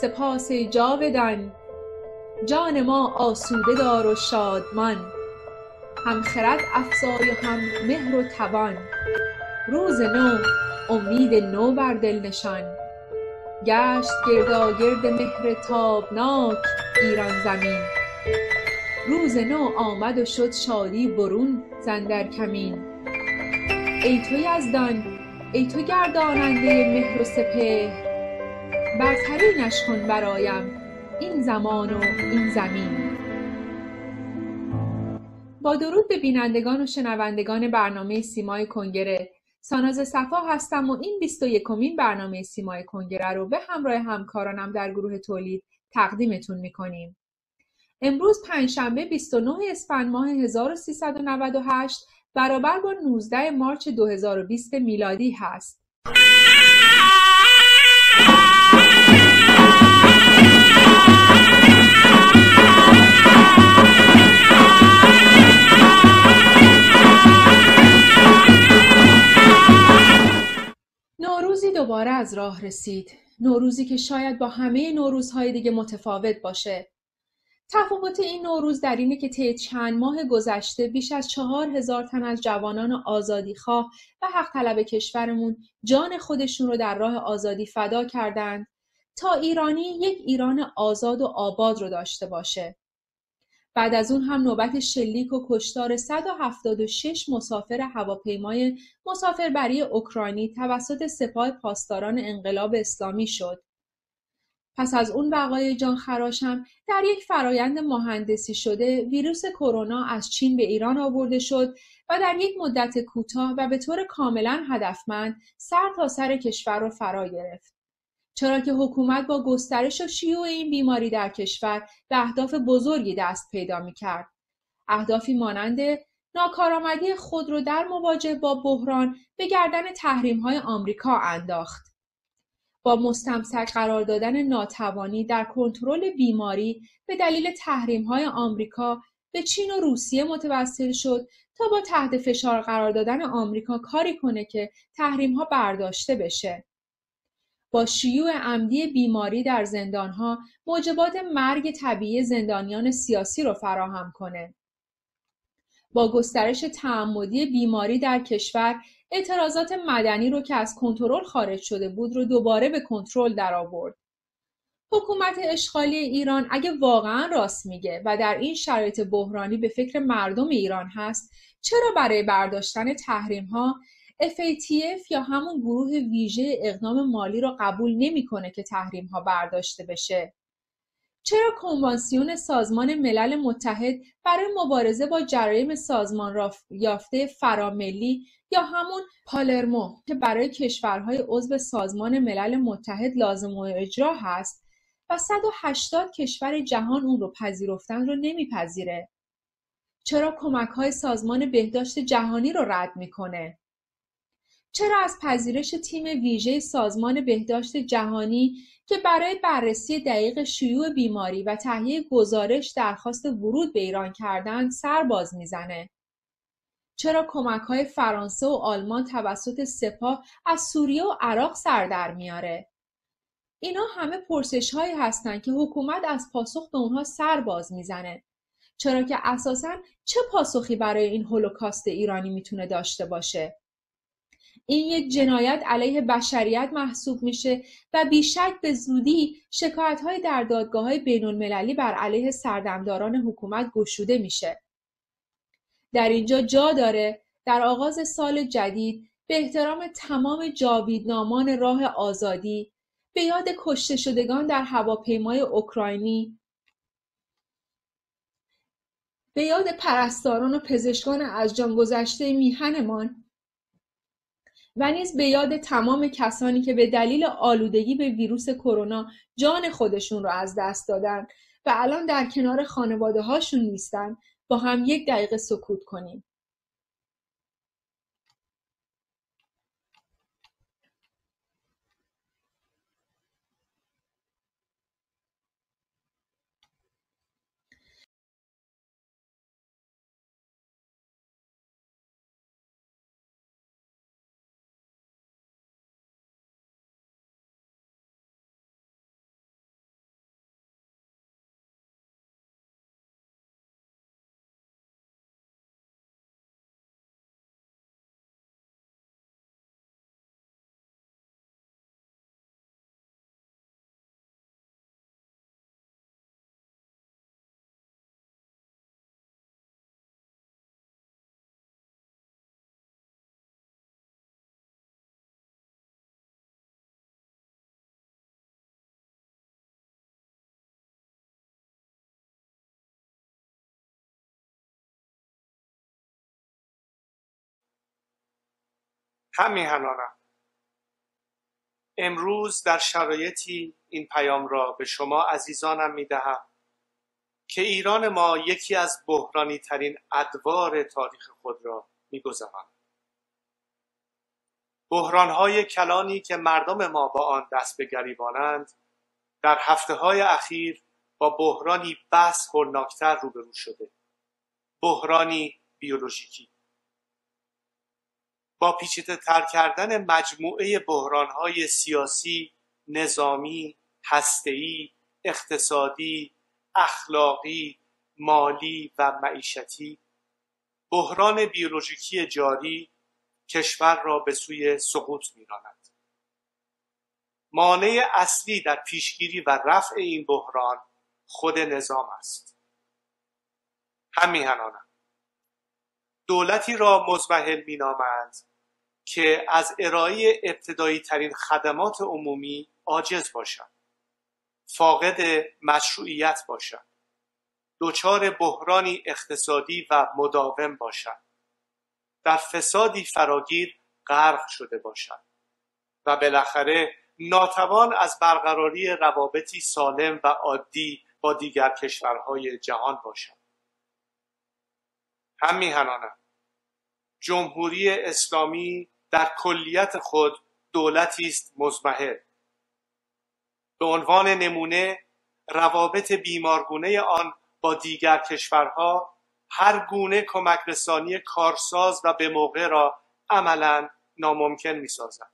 [0.00, 1.52] سپاس جاودان.
[2.46, 4.96] جان ما آسوده دار و شادمان.
[6.06, 8.76] هم خرد افزای و هم مهر و توان.
[9.68, 10.38] روز نو
[10.90, 12.62] امید نو بر دل نشان.
[13.66, 16.56] گشت گرداگرد مهر تابناک
[17.02, 17.80] ایران زمین.
[19.08, 22.84] روز نو آمد و شد شادی برون ز اندر کمین.
[24.04, 25.04] ای تو یزدان
[25.52, 28.05] ای تو گرداننده مهر و سپهر.
[28.98, 30.80] برترینش کن برایم
[31.20, 33.16] این زمان و این زمین
[35.60, 41.42] با درود به بینندگان و شنوندگان برنامه سیمای کنگره ساناز صفا هستم و این بیست
[41.42, 47.16] و یکمین برنامه سیمای کنگره رو به همراه همکارانم در گروه تولید تقدیمتون می‌کنیم.
[48.00, 55.86] امروز پنجشنبه 29 اسفند ماه 1398 برابر با 19 مارچ 2020 میلادی هست.
[71.18, 73.12] نوروزی دوباره از راه رسید.
[73.40, 76.95] نوروزی که شاید با همه نوروزهای دیگه متفاوت باشه.
[77.72, 82.22] تفاوت این نوروز در اینه که طی چند ماه گذشته بیش از چهار هزار تن
[82.22, 83.90] از جوانان آزادیخواه
[84.22, 88.66] و حق طلب کشورمون جان خودشون رو در راه آزادی فدا کردند
[89.16, 92.76] تا ایرانی یک ایران آزاد و آباد رو داشته باشه.
[93.74, 101.50] بعد از اون هم نوبت شلیک و کشتار 176 مسافر هواپیمای مسافربری اوکراینی توسط سپاه
[101.50, 103.62] پاسداران انقلاب اسلامی شد.
[104.76, 110.56] پس از اون وقایع جان خراشم در یک فرایند مهندسی شده ویروس کرونا از چین
[110.56, 111.74] به ایران آورده شد
[112.08, 116.90] و در یک مدت کوتاه و به طور کاملا هدفمند سر تا سر کشور را
[116.90, 117.74] فرا گرفت.
[118.34, 123.50] چرا که حکومت با گسترش و شیوع این بیماری در کشور به اهداف بزرگی دست
[123.50, 124.26] پیدا می کرد.
[124.88, 125.80] اهدافی مانند
[126.34, 131.95] ناکارآمدی خود رو در مواجهه با بحران به گردن تحریم های آمریکا انداخت.
[132.86, 139.02] با مستمسک قرار دادن ناتوانی در کنترل بیماری به دلیل تحریم های آمریکا
[139.32, 144.44] به چین و روسیه متوسل شد تا با تحت فشار قرار دادن آمریکا کاری کنه
[144.44, 146.64] که تحریم ها برداشته بشه.
[147.70, 154.54] با شیوع عمدی بیماری در زندانها موجبات مرگ طبیعی زندانیان سیاسی رو فراهم کنه.
[155.92, 158.80] با گسترش تعمدی بیماری در کشور
[159.12, 163.94] اعتراضات مدنی رو که از کنترل خارج شده بود رو دوباره به کنترل درآورد.
[164.92, 170.48] حکومت اشغالی ایران اگه واقعا راست میگه و در این شرایط بحرانی به فکر مردم
[170.48, 171.30] ایران هست
[171.60, 173.74] چرا برای برداشتن تحریم ها
[174.22, 180.34] FATF یا همون گروه ویژه اقدام مالی رو قبول نمی‌کنه که تحریم ها برداشته بشه
[181.22, 183.94] چرا کنوانسیون سازمان ملل متحد
[184.24, 192.18] برای مبارزه با جرایم سازمان یافته فراملی یا همون پالرمو که برای کشورهای عضو سازمان
[192.18, 194.66] ملل متحد لازم و اجرا هست
[195.10, 199.08] و 180 کشور جهان اون رو پذیرفتن رو نمیپذیره.
[200.04, 203.58] چرا کمک های سازمان بهداشت جهانی رو رد می‌کنه؟
[204.72, 208.56] چرا از پذیرش تیم ویژه سازمان بهداشت جهانی
[208.86, 215.02] که برای بررسی دقیق شیوع بیماری و تهیه گزارش درخواست ورود به ایران کردند سر
[215.02, 215.90] باز می‌زنه؟
[216.96, 222.70] چرا کمک های فرانسه و آلمان توسط سپاه از سوریه و عراق سر در میاره؟
[223.62, 228.22] اینا همه پرسش هایی هستند که حکومت از پاسخ به اونها سر باز می‌زنه.
[228.76, 233.56] چرا که اساسا چه پاسخی برای این هولوکاست ایرانی می‌تونه داشته باشه؟
[234.66, 237.62] این یک جنایت علیه بشریت محسوب میشه
[237.92, 243.70] و بیشک به زودی شکایت های در دادگاه های بین المللی بر علیه سردمداران حکومت
[243.74, 244.65] گشوده میشه.
[245.96, 247.22] در اینجا جا داره.
[247.46, 252.72] در آغاز سال جدید به احترام تمام جاویدنامان راه آزادی
[253.14, 256.38] به یاد کشته شدگان در هواپیمای اوکراینی
[259.36, 263.24] به یاد پرستاران و پزشکان از جان گذشته میهنمان
[264.76, 269.06] و نیز به یاد تمام کسانی که به دلیل آلودگی به ویروس کرونا
[269.36, 271.26] جان خودشون رو از دست دادن
[271.66, 274.16] و الان در کنار خانواده هاشون نیستن.
[274.48, 276.24] با هم یک دقیقه سکوت کنیم.
[339.38, 340.16] همیهنانم
[341.98, 346.46] امروز در شرایطی این پیام را به شما عزیزانم می دهم
[347.48, 352.72] که ایران ما یکی از بحرانی ترین ادوار تاریخ خود را می گذراند.
[354.90, 358.72] بحران های کلانی که مردم ما با آن دست به گریبانند
[359.42, 360.84] در هفته های اخیر
[361.18, 363.90] با بحرانی بس هولناکتر روبرو شده.
[364.82, 366.50] بحرانی بیولوژیکی.
[368.58, 370.84] با پیچیده تر کردن مجموعه
[371.34, 372.54] های سیاسی،
[372.88, 374.90] نظامی، هسته‌ای،
[375.24, 376.36] اقتصادی،
[376.74, 377.80] اخلاقی،
[378.18, 380.00] مالی و معیشتی.
[380.90, 382.92] بحران بیولوژیکی جاری
[383.48, 385.88] کشور را به سوی سقوط میراند.
[387.52, 390.78] مانع اصلی در پیشگیری و رفع این بحران
[391.26, 392.56] خود نظام است.
[394.12, 394.85] همیهنانم
[396.26, 398.36] دولتی را مزمحل مینامند
[399.04, 403.70] که از ارائه ابتدایی ترین خدمات عمومی عاجز باشد
[404.76, 406.84] فاقد مشروعیت باشد
[407.80, 411.20] دچار بحرانی اقتصادی و مداوم باشد
[412.24, 415.20] در فسادی فراگیر غرق شده باشد
[416.06, 423.45] و بالاخره ناتوان از برقراری روابطی سالم و عادی با دیگر کشورهای جهان باشد.
[425.42, 426.12] هم میهنانم
[427.20, 430.38] جمهوری اسلامی در کلیت خود
[430.72, 432.16] دولتی است مزمحل
[433.78, 434.98] به عنوان نمونه
[435.50, 439.16] روابط بیمارگونه آن با دیگر کشورها
[439.50, 443.00] هر گونه کمک رسانی کارساز و به موقع را
[443.30, 445.30] عملا ناممکن می سازد.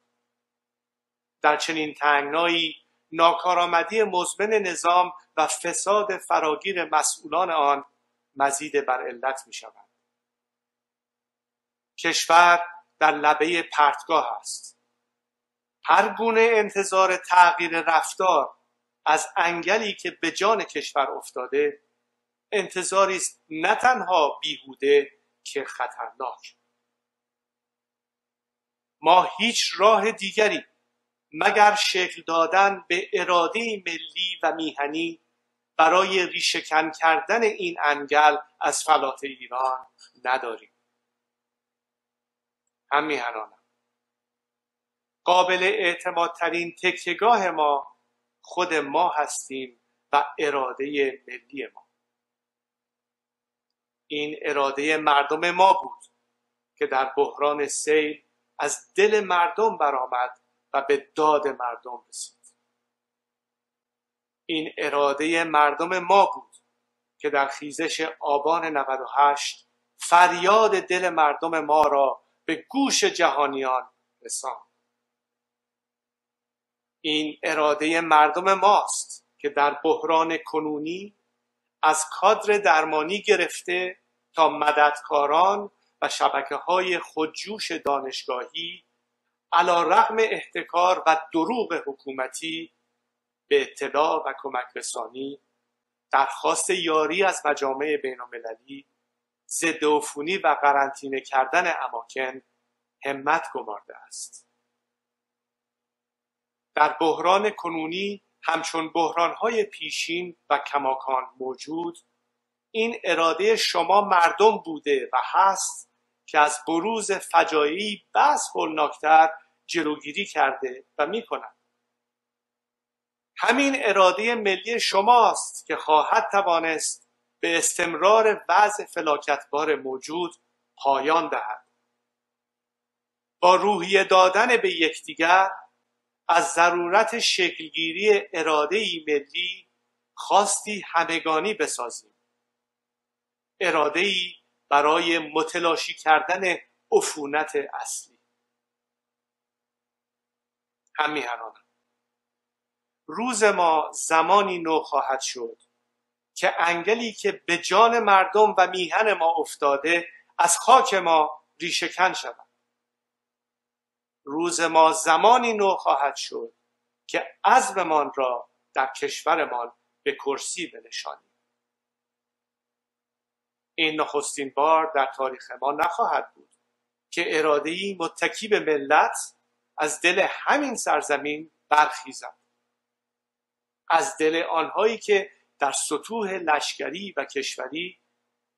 [1.42, 2.74] در چنین تنگنایی
[3.12, 7.84] ناکارآمدی مزمن نظام و فساد فراگیر مسئولان آن
[8.36, 9.81] مزید بر علت می شود.
[11.98, 12.60] کشور
[13.00, 14.78] در لبه پرتگاه است.
[15.84, 18.54] هر گونه انتظار تغییر رفتار
[19.06, 21.82] از انگلی که به جان کشور افتاده
[22.52, 25.10] انتظاری است نه تنها بیهوده
[25.44, 26.56] که خطرناک.
[29.00, 30.64] ما هیچ راه دیگری
[31.32, 35.20] مگر شکل دادن به اراده ملی و میهنی
[35.76, 39.86] برای ریشهکن کردن این انگل از فلات ایران
[40.24, 40.71] نداریم.
[42.92, 43.62] هم میهنانم
[45.24, 47.96] قابل اعتمادترین تکیگاه ما
[48.40, 49.80] خود ما هستیم
[50.12, 50.84] و اراده
[51.26, 51.88] ملی ما.
[54.06, 56.04] این اراده مردم ما بود
[56.76, 58.24] که در بحران سیل
[58.58, 60.40] از دل مردم برآمد
[60.72, 62.42] و به داد مردم رسید.
[64.46, 66.56] این اراده مردم ما بود
[67.18, 73.90] که در خیزش آبان 98 فریاد دل مردم ما را به گوش جهانیان
[74.22, 74.66] رساند
[77.00, 81.16] این اراده مردم ماست که در بحران کنونی
[81.82, 83.98] از کادر درمانی گرفته
[84.34, 85.70] تا مددکاران
[86.02, 88.84] و شبکه های خودجوش دانشگاهی
[89.52, 92.72] علا رغم احتکار و دروغ حکومتی
[93.48, 95.40] به اطلاع و کمک رسانی
[96.12, 98.86] درخواست یاری از مجامع بین المللی
[99.52, 102.42] ضد عفونی و قرنطینه کردن اماکن
[103.04, 104.48] همت گمارده است.
[106.74, 111.98] در بحران کنونی همچون بحرانهای پیشین و کماکان موجود
[112.70, 115.90] این اراده شما مردم بوده و هست
[116.26, 119.30] که از بروز فجایی بس هولناکتر
[119.66, 121.56] جلوگیری کرده و می‌کند.
[123.36, 127.01] همین اراده ملی شماست که خواهد توانست
[127.42, 130.34] به استمرار وضع فلاکتبار موجود
[130.78, 131.68] پایان دهد.
[133.42, 135.50] با روحیه دادن به یکدیگر
[136.28, 139.68] از ضرورت شکلگیری اراده ملی
[140.14, 142.14] خواستی همگانی بسازیم.
[143.60, 144.34] اراده ای
[144.70, 146.56] برای متلاشی کردن
[146.92, 148.18] عفونت اصلی.
[150.98, 151.54] هم
[153.06, 155.58] روز ما زمانی نو خواهد شد.
[156.34, 160.08] که انگلی که به جان مردم و میهن ما افتاده
[160.38, 162.48] از خاک ما ریشهکن شود.
[164.24, 166.54] روز ما زمانی نو خواهد شد
[167.06, 169.72] که عزممان را در کشورمان
[170.02, 171.32] به کرسی بنشانیم.
[173.74, 176.50] این نخستین بار در تاریخ ما نخواهد بود
[177.10, 179.16] که ارادهای متکی به ملت
[179.78, 182.36] از دل همین سرزمین برخیزد.
[183.90, 185.30] از دل آنهایی که
[185.62, 188.00] در سطوح لشکری و کشوری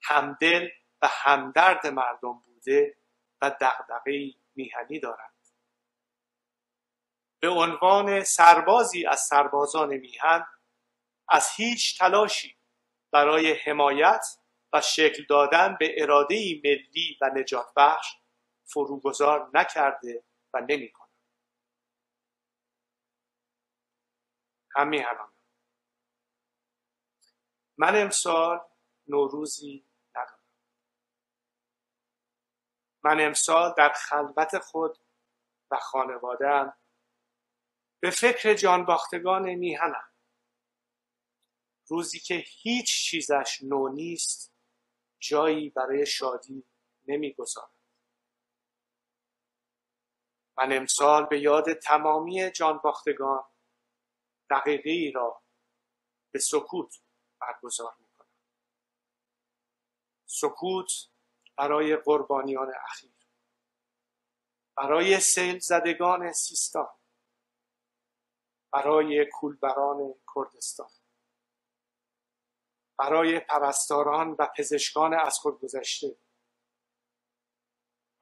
[0.02, 0.68] همدل
[1.02, 2.96] و همدرد مردم بوده
[3.42, 5.34] و دغدغه میهنی دارند.
[7.40, 10.46] به عنوان سربازی از سربازان میهن
[11.28, 12.56] از هیچ تلاشی
[13.12, 14.26] برای حمایت
[14.73, 18.06] و شکل دادن به اراده ملی و نجات بخش
[18.64, 21.08] فروگذار نکرده و نمی‌کنه
[24.76, 25.04] همین
[27.78, 28.61] من امسال
[29.07, 30.45] نوروزی ندارم.
[33.04, 34.99] من امسال در خلوت خود
[35.71, 36.73] و خانوادهام
[38.00, 40.11] به فکر جانباختگان میهنم.
[41.87, 44.54] روزی که هیچ چیزش نو نیست
[45.19, 46.64] جایی برای شادی
[47.09, 47.71] نمی‌گذارد
[50.59, 53.45] من امسال به یاد تمامی جانباختگان
[54.50, 55.43] دقیقه ای را
[56.33, 57.03] به سکوت
[57.46, 58.28] برگزار می کنم.
[60.26, 60.90] سکوت
[61.58, 63.14] برای قربانیان اخیر.
[64.76, 66.88] برای سیل زدگان سیستان.
[68.72, 70.90] برای کولبران کردستان.
[72.98, 76.16] برای پرستاران و پزشکان از خود گذشته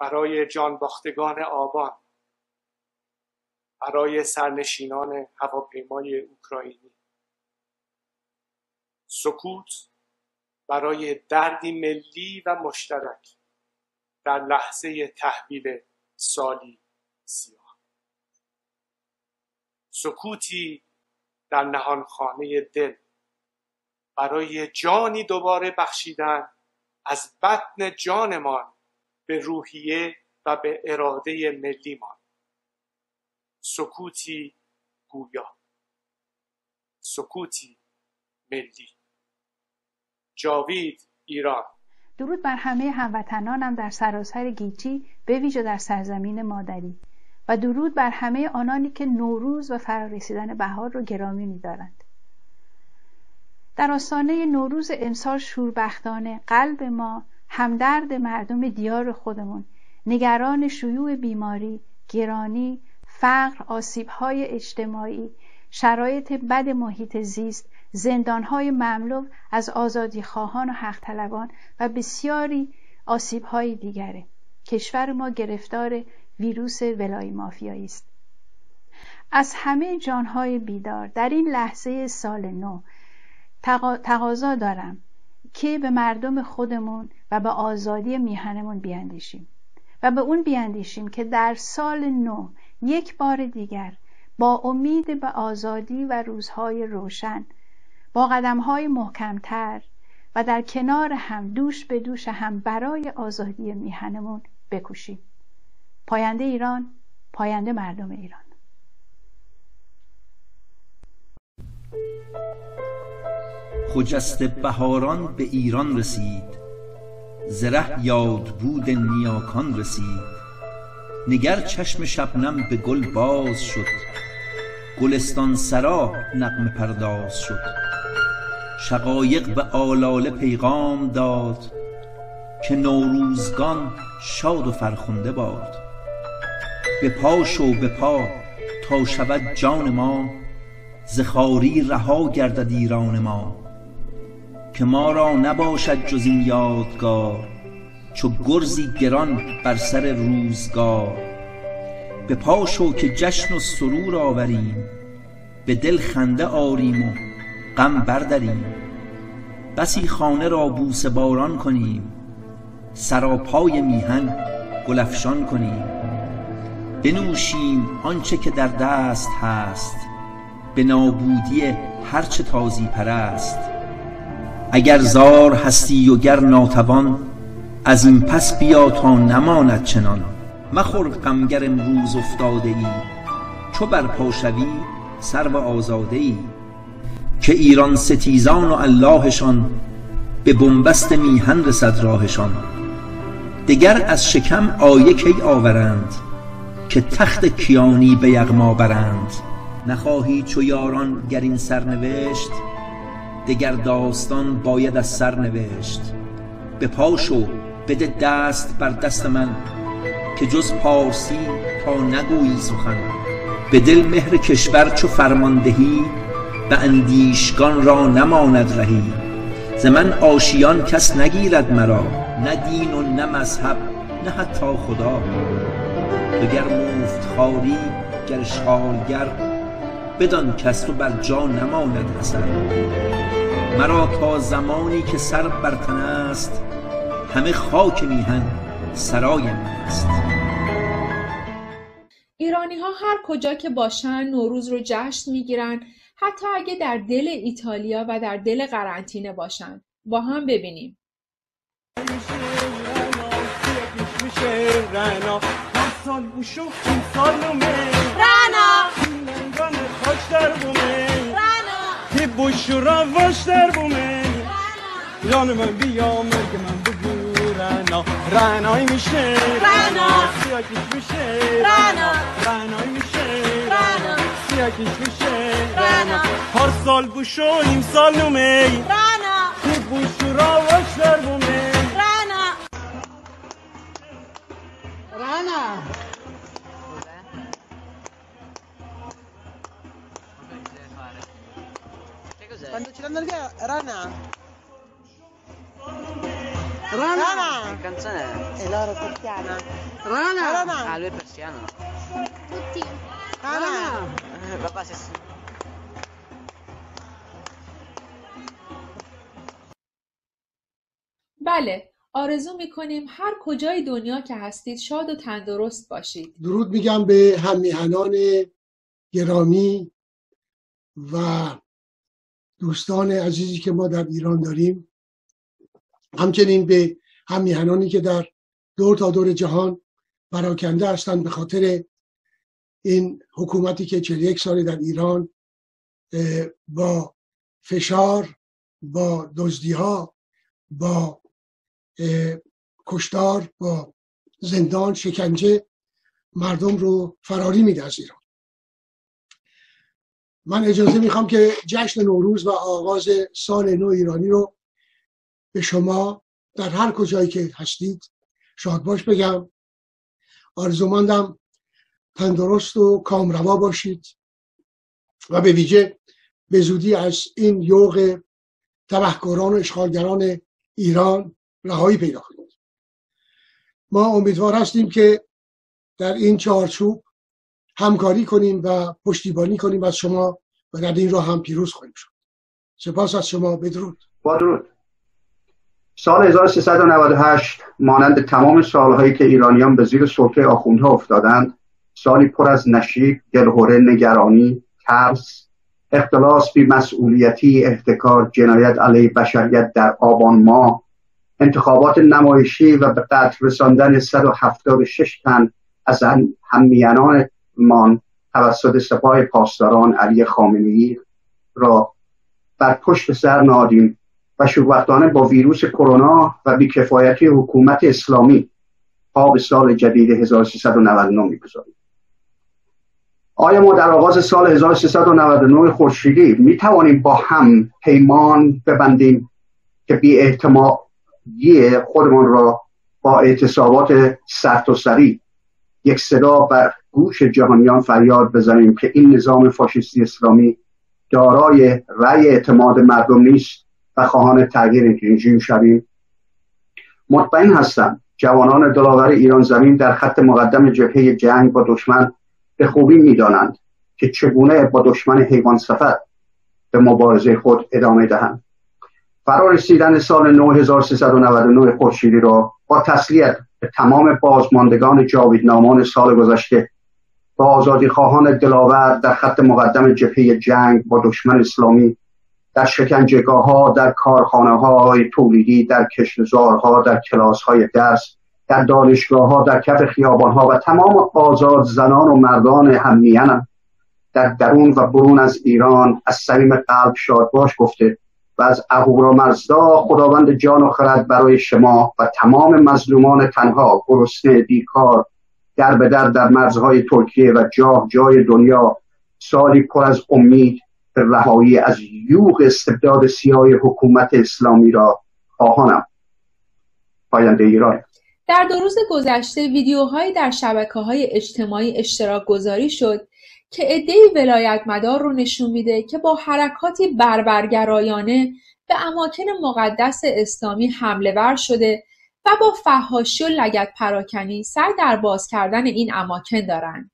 [0.00, 1.98] برای جانباختگان آبان.
[3.80, 6.91] برای سرنشینان هواپیمای اوکراینی.
[9.14, 9.90] سکوت
[10.68, 13.36] برای دردی ملی و مشترک
[14.24, 15.80] در لحظه تحویل
[16.16, 16.80] سالی
[17.24, 17.78] سیاه.
[19.90, 20.84] سکوتی
[21.50, 22.96] در نهانخانه دل
[24.16, 26.48] برای جانی دوباره بخشیدن
[27.06, 28.74] از بطن جانمان
[29.26, 30.16] به روحیه
[30.46, 32.16] و به اراده ملیمان.
[33.60, 34.56] سکوتی
[35.08, 35.56] گویا.
[37.00, 37.78] سکوتی
[38.50, 39.01] ملی.
[40.42, 41.62] جاوید ایران.
[42.18, 46.98] درود بر همه هموطنانم در سراسر گیتی به ویژه در سرزمین مادری.
[47.48, 52.04] و درود بر همه آنانی که نوروز و فرارسیدن بهار را گرامی می‌دارند.
[53.76, 59.64] در آستانه نوروز امسال شوربختانه قلب ما همدرد مردم دیار خودمون
[60.06, 65.30] نگران شیوع بیماری گرانی فقر آسیبهای اجتماعی
[65.70, 72.74] شرایط بد محیط زیست زندانهای مملو از آزادی خواهان و حق طلبان و بسیاری
[73.06, 74.26] آسیبهای دیگره.
[74.66, 76.04] کشور ما گرفتار
[76.38, 78.12] ویروس ولای مافیایی است.
[79.32, 82.80] از همه جانهای بیدار در این لحظه سال نو
[84.02, 85.02] تقاضا دارم
[85.52, 89.48] که به مردم خودمون و به آزادی میهنمون بیاندیشیم
[90.02, 92.48] و به اون بیاندیشیم که در سال نو
[92.82, 93.96] یک بار دیگر
[94.38, 97.46] با امید به آزادی و روزهای روشن
[98.12, 99.82] با قدمهای محکمتر
[100.34, 105.18] و در کنار هم دوش به دوش هم برای آزادی میهنمون بکوشیم.
[106.06, 106.90] پاینده ایران
[107.32, 108.40] پاینده مردم ایران.
[113.88, 116.62] خجست بهاران به ایران رسید
[117.48, 120.32] زره یاد بود نیاکان رسید.
[121.28, 123.86] نگر چشم شبنم به گل باز شد
[125.00, 127.81] گلستان سرا نغمه پرداز شد.
[128.88, 131.58] شقایق به آلاله پیغام داد
[132.68, 135.74] که نوروزگان شاد و فرخنده باد.
[137.02, 138.28] به پا شو به پا
[138.88, 140.30] تا شود جان ما
[141.06, 143.56] ز خواری رها گردد ایران ما.
[144.74, 147.48] که ما را نباشد جز این یادگار
[148.14, 151.16] چو گرزی گران بر سر روزگار.
[152.28, 154.76] به پا شو که جشن و سرور آوریم
[155.66, 157.31] به دل خنده آریم و
[157.76, 158.64] غم بردریم.
[159.76, 162.02] بسی خانه را بوسه باران کنیم.
[162.94, 164.36] سراپای میهن
[164.88, 165.84] گل افشان کنیم.
[167.02, 169.96] بنوشیم آنچه که در دست هست.
[170.74, 171.62] به نابودی
[172.12, 173.58] هرچه تازی پرست.
[174.72, 177.18] اگر زار هستی و گر ناتوان
[177.84, 180.24] از این پس بیا تا نماند چنان.
[180.72, 182.86] مخور غمگر امروز افتاده ای.
[183.72, 184.66] چو برپا شوی
[185.20, 186.38] سرو آزاده ای.
[187.42, 189.70] که ایران ستیزان و اللهشان
[190.44, 192.50] به بنبست میهن رسد راهشان.
[193.68, 196.14] دگر از شکم آیه کی آورند
[196.88, 199.32] که تخت کیانی به یغما برند؟
[199.86, 202.50] نخواهی چو یاران گر این سرنوشت
[203.48, 206.00] دگر داستان باید از سر نوشت.
[206.78, 207.46] به پا شو
[207.88, 209.48] بده دست بر دست من
[210.38, 211.38] که جز پارسی
[211.84, 212.96] تا نگویی سخن.
[213.72, 216.00] به دل مهر کشور چو فرماندهی
[216.72, 219.02] به اندیشگان را نماند رهی.
[219.78, 222.06] ز من آشیان کس نگیرد مرا
[222.44, 223.76] نه دین و نه مذهب
[224.24, 225.22] نه حتی خدا.
[226.40, 227.76] تو گر مفت خواری
[228.28, 229.26] گر شالگر
[230.20, 232.44] بدان کس تو بر جا نماند اثر
[233.78, 236.62] مرا تا زمانی که سر بر تن است
[237.34, 238.42] همه خاک میهن
[238.92, 240.06] سرای من است.
[242.36, 245.80] ایرانی ها هر کجا که باشن نوروز رو جشن می‌گیرن.
[246.22, 250.98] حتی اگه در دل ایتالیا و در دل قرنطینه باشن با هم ببینیم
[265.52, 272.12] من بیا مرگ من بگو رنا رنای میشه رنا سیاکیش میشه رنا
[272.46, 273.91] رنای میشه رنا
[274.51, 276.17] سیاکیش میشه رنا
[276.53, 282.43] هر سال بوشو این سال نومی رنا تی بوشو را واش در بومی رنا
[285.19, 285.63] رنا
[292.71, 293.21] Quando ce l'hanno
[296.91, 297.75] Rana Rana!
[297.75, 298.61] Che canzone è?
[298.61, 299.57] E loro persiana.
[300.03, 300.51] Rana!
[300.51, 300.91] Rana!
[300.93, 301.59] Ah, lui è persiano.
[302.49, 302.83] Tutti.
[303.42, 303.48] Si
[311.40, 316.34] بله آرزو می‌کنیم هر کجای دنیا که هستید شاد و تندرست باشید.
[316.42, 318.16] درود میگم به همیهنان
[319.12, 319.92] گرامی
[321.12, 321.46] و
[322.58, 324.88] دوستان عزیزی که ما در ایران داریم.
[326.18, 326.96] همچنین به
[327.28, 328.26] همیهنانی که در
[328.76, 329.80] دور تا دور جهان
[330.32, 331.84] پراکنده هستند به خاطر
[332.82, 335.28] این حکومتی که 41 سال در ایران
[336.68, 337.16] با
[337.62, 338.36] فشار
[338.82, 340.14] با دزدی ها
[340.70, 341.22] با
[342.86, 343.94] کشتار با
[344.40, 345.66] زندان شکنجه
[346.32, 348.18] مردم رو فراری میده از ایران.
[350.46, 354.56] من اجازه می‌خوام که جشن نوروز و آغاز سال نو ایرانی رو
[355.52, 358.10] به شما در هر کجایی که هستید
[358.56, 359.50] شادباش بگم.
[360.56, 361.38] آرزومندم
[362.14, 364.06] تندرست و کامروا باشید.
[365.30, 365.98] و به ویژه
[366.50, 368.20] به زودی از این یوغ
[368.88, 370.40] تبهکاران و اشغالگران
[370.74, 372.52] ایران رهایی پیدا کنید.
[373.90, 375.24] ما امیدوار هستیم که
[375.98, 377.04] در این چارچوب
[377.76, 380.38] همکاری کنیم و پشتیبانی کنیم از شما
[380.72, 382.08] و در این راه هم پیروز خواهیم شد.
[382.76, 383.56] سپاس از شما.
[383.56, 384.04] بدرود.
[384.22, 384.68] با درود.
[385.96, 391.58] سال 1398 مانند تمام سالهایی که ایرانیان به زیر سلطه آخوندها افتادند
[391.94, 395.46] سالی پر از نشیب دلهوره نگرانی ترس
[395.92, 400.82] اختلاس بی مسئولیتی احتکار جنایت علیه بشریت در آبان ماه
[401.40, 405.50] انتخابات نمایشی و به قتل رساندن 176 تن
[405.86, 406.02] از
[406.50, 408.00] همیانانمان
[408.32, 410.98] توسط سپاه پاسداران علی خامنه‌ای
[411.54, 411.92] را
[412.58, 413.98] بر پشت سر نادیم
[414.38, 418.50] و شوختانه با ویروس کرونا و بیکفایتی حکومت اسلامی
[419.14, 421.74] پا به سال جدید 1399 می‌گذاریم.
[423.42, 429.30] آیا ما در آغاز سال 1399 خورشیدی می توانیم با هم پیمان ببندیم
[429.86, 432.60] که بی اعتمادی خودمان را
[433.00, 435.20] با اعتصابات سرت و سری
[435.84, 440.56] یک صدا بر گوش جهانیان فریاد بزنیم که این نظام فاشیستی اسلامی
[441.10, 445.88] دارای رأی اعتماد مردم نیست و خواهان تغییر رژیم شویم.
[447.10, 452.12] مطمئن هستم جوانان دلاور ایران زمین در خط مقدم جبهه جنگ با دشمن
[452.62, 453.58] به خوبی می‌دانند
[453.96, 455.94] که چگونه با دشمن حیوان سفر
[456.70, 458.44] به مبارزه خود ادامه دهند.
[459.24, 466.70] فرا رسیدن سال 9399 خورشیدی را با تسلیت به تمام بازماندگان جاویدنامان سال گذشته
[467.36, 471.96] با آزادی خواهان دلاور در خط مقدم جبهه جنگ با دشمن اسلامی
[472.54, 478.16] در شکنجگاه ها در کارخانه های تولیدی در کشتزارها در کلاس های درس
[478.52, 483.48] در دانشگاه ها در کف خیابان ها و تمام آزاد زنان و مردان هممیانم
[484.12, 487.98] در درون و برون از ایران از صمیم قلب شاد باش گفته
[488.38, 494.42] و از اهورا مزدا خداوند جان و خرد برای شما و تمام مظلومان تنها گرسنه
[494.42, 495.06] بیکار
[495.56, 498.76] در به در در مرزهای ترکیه و جاه جای دنیا
[499.18, 500.60] سالی پر از امید
[500.94, 501.76] به رهایی از
[502.08, 505.00] یوغ استبداد سیاه حکومت اسلامی را
[505.36, 505.86] خواهانم.
[507.10, 507.82] پاینده ایران.
[508.28, 513.08] در دو روز گذشته ویدیوهایی در شبکه های اجتماعی اشتراک گذاری شد
[513.50, 518.32] که عدهای ولایت مدار رو نشون میده که با حرکاتی بربرگرایانه
[518.68, 521.84] به اماکن مقدس اسلامی حمله ور شده
[522.24, 526.90] و با فهاشی و لگت پراکنی سر در باز کردن این اماکن دارند.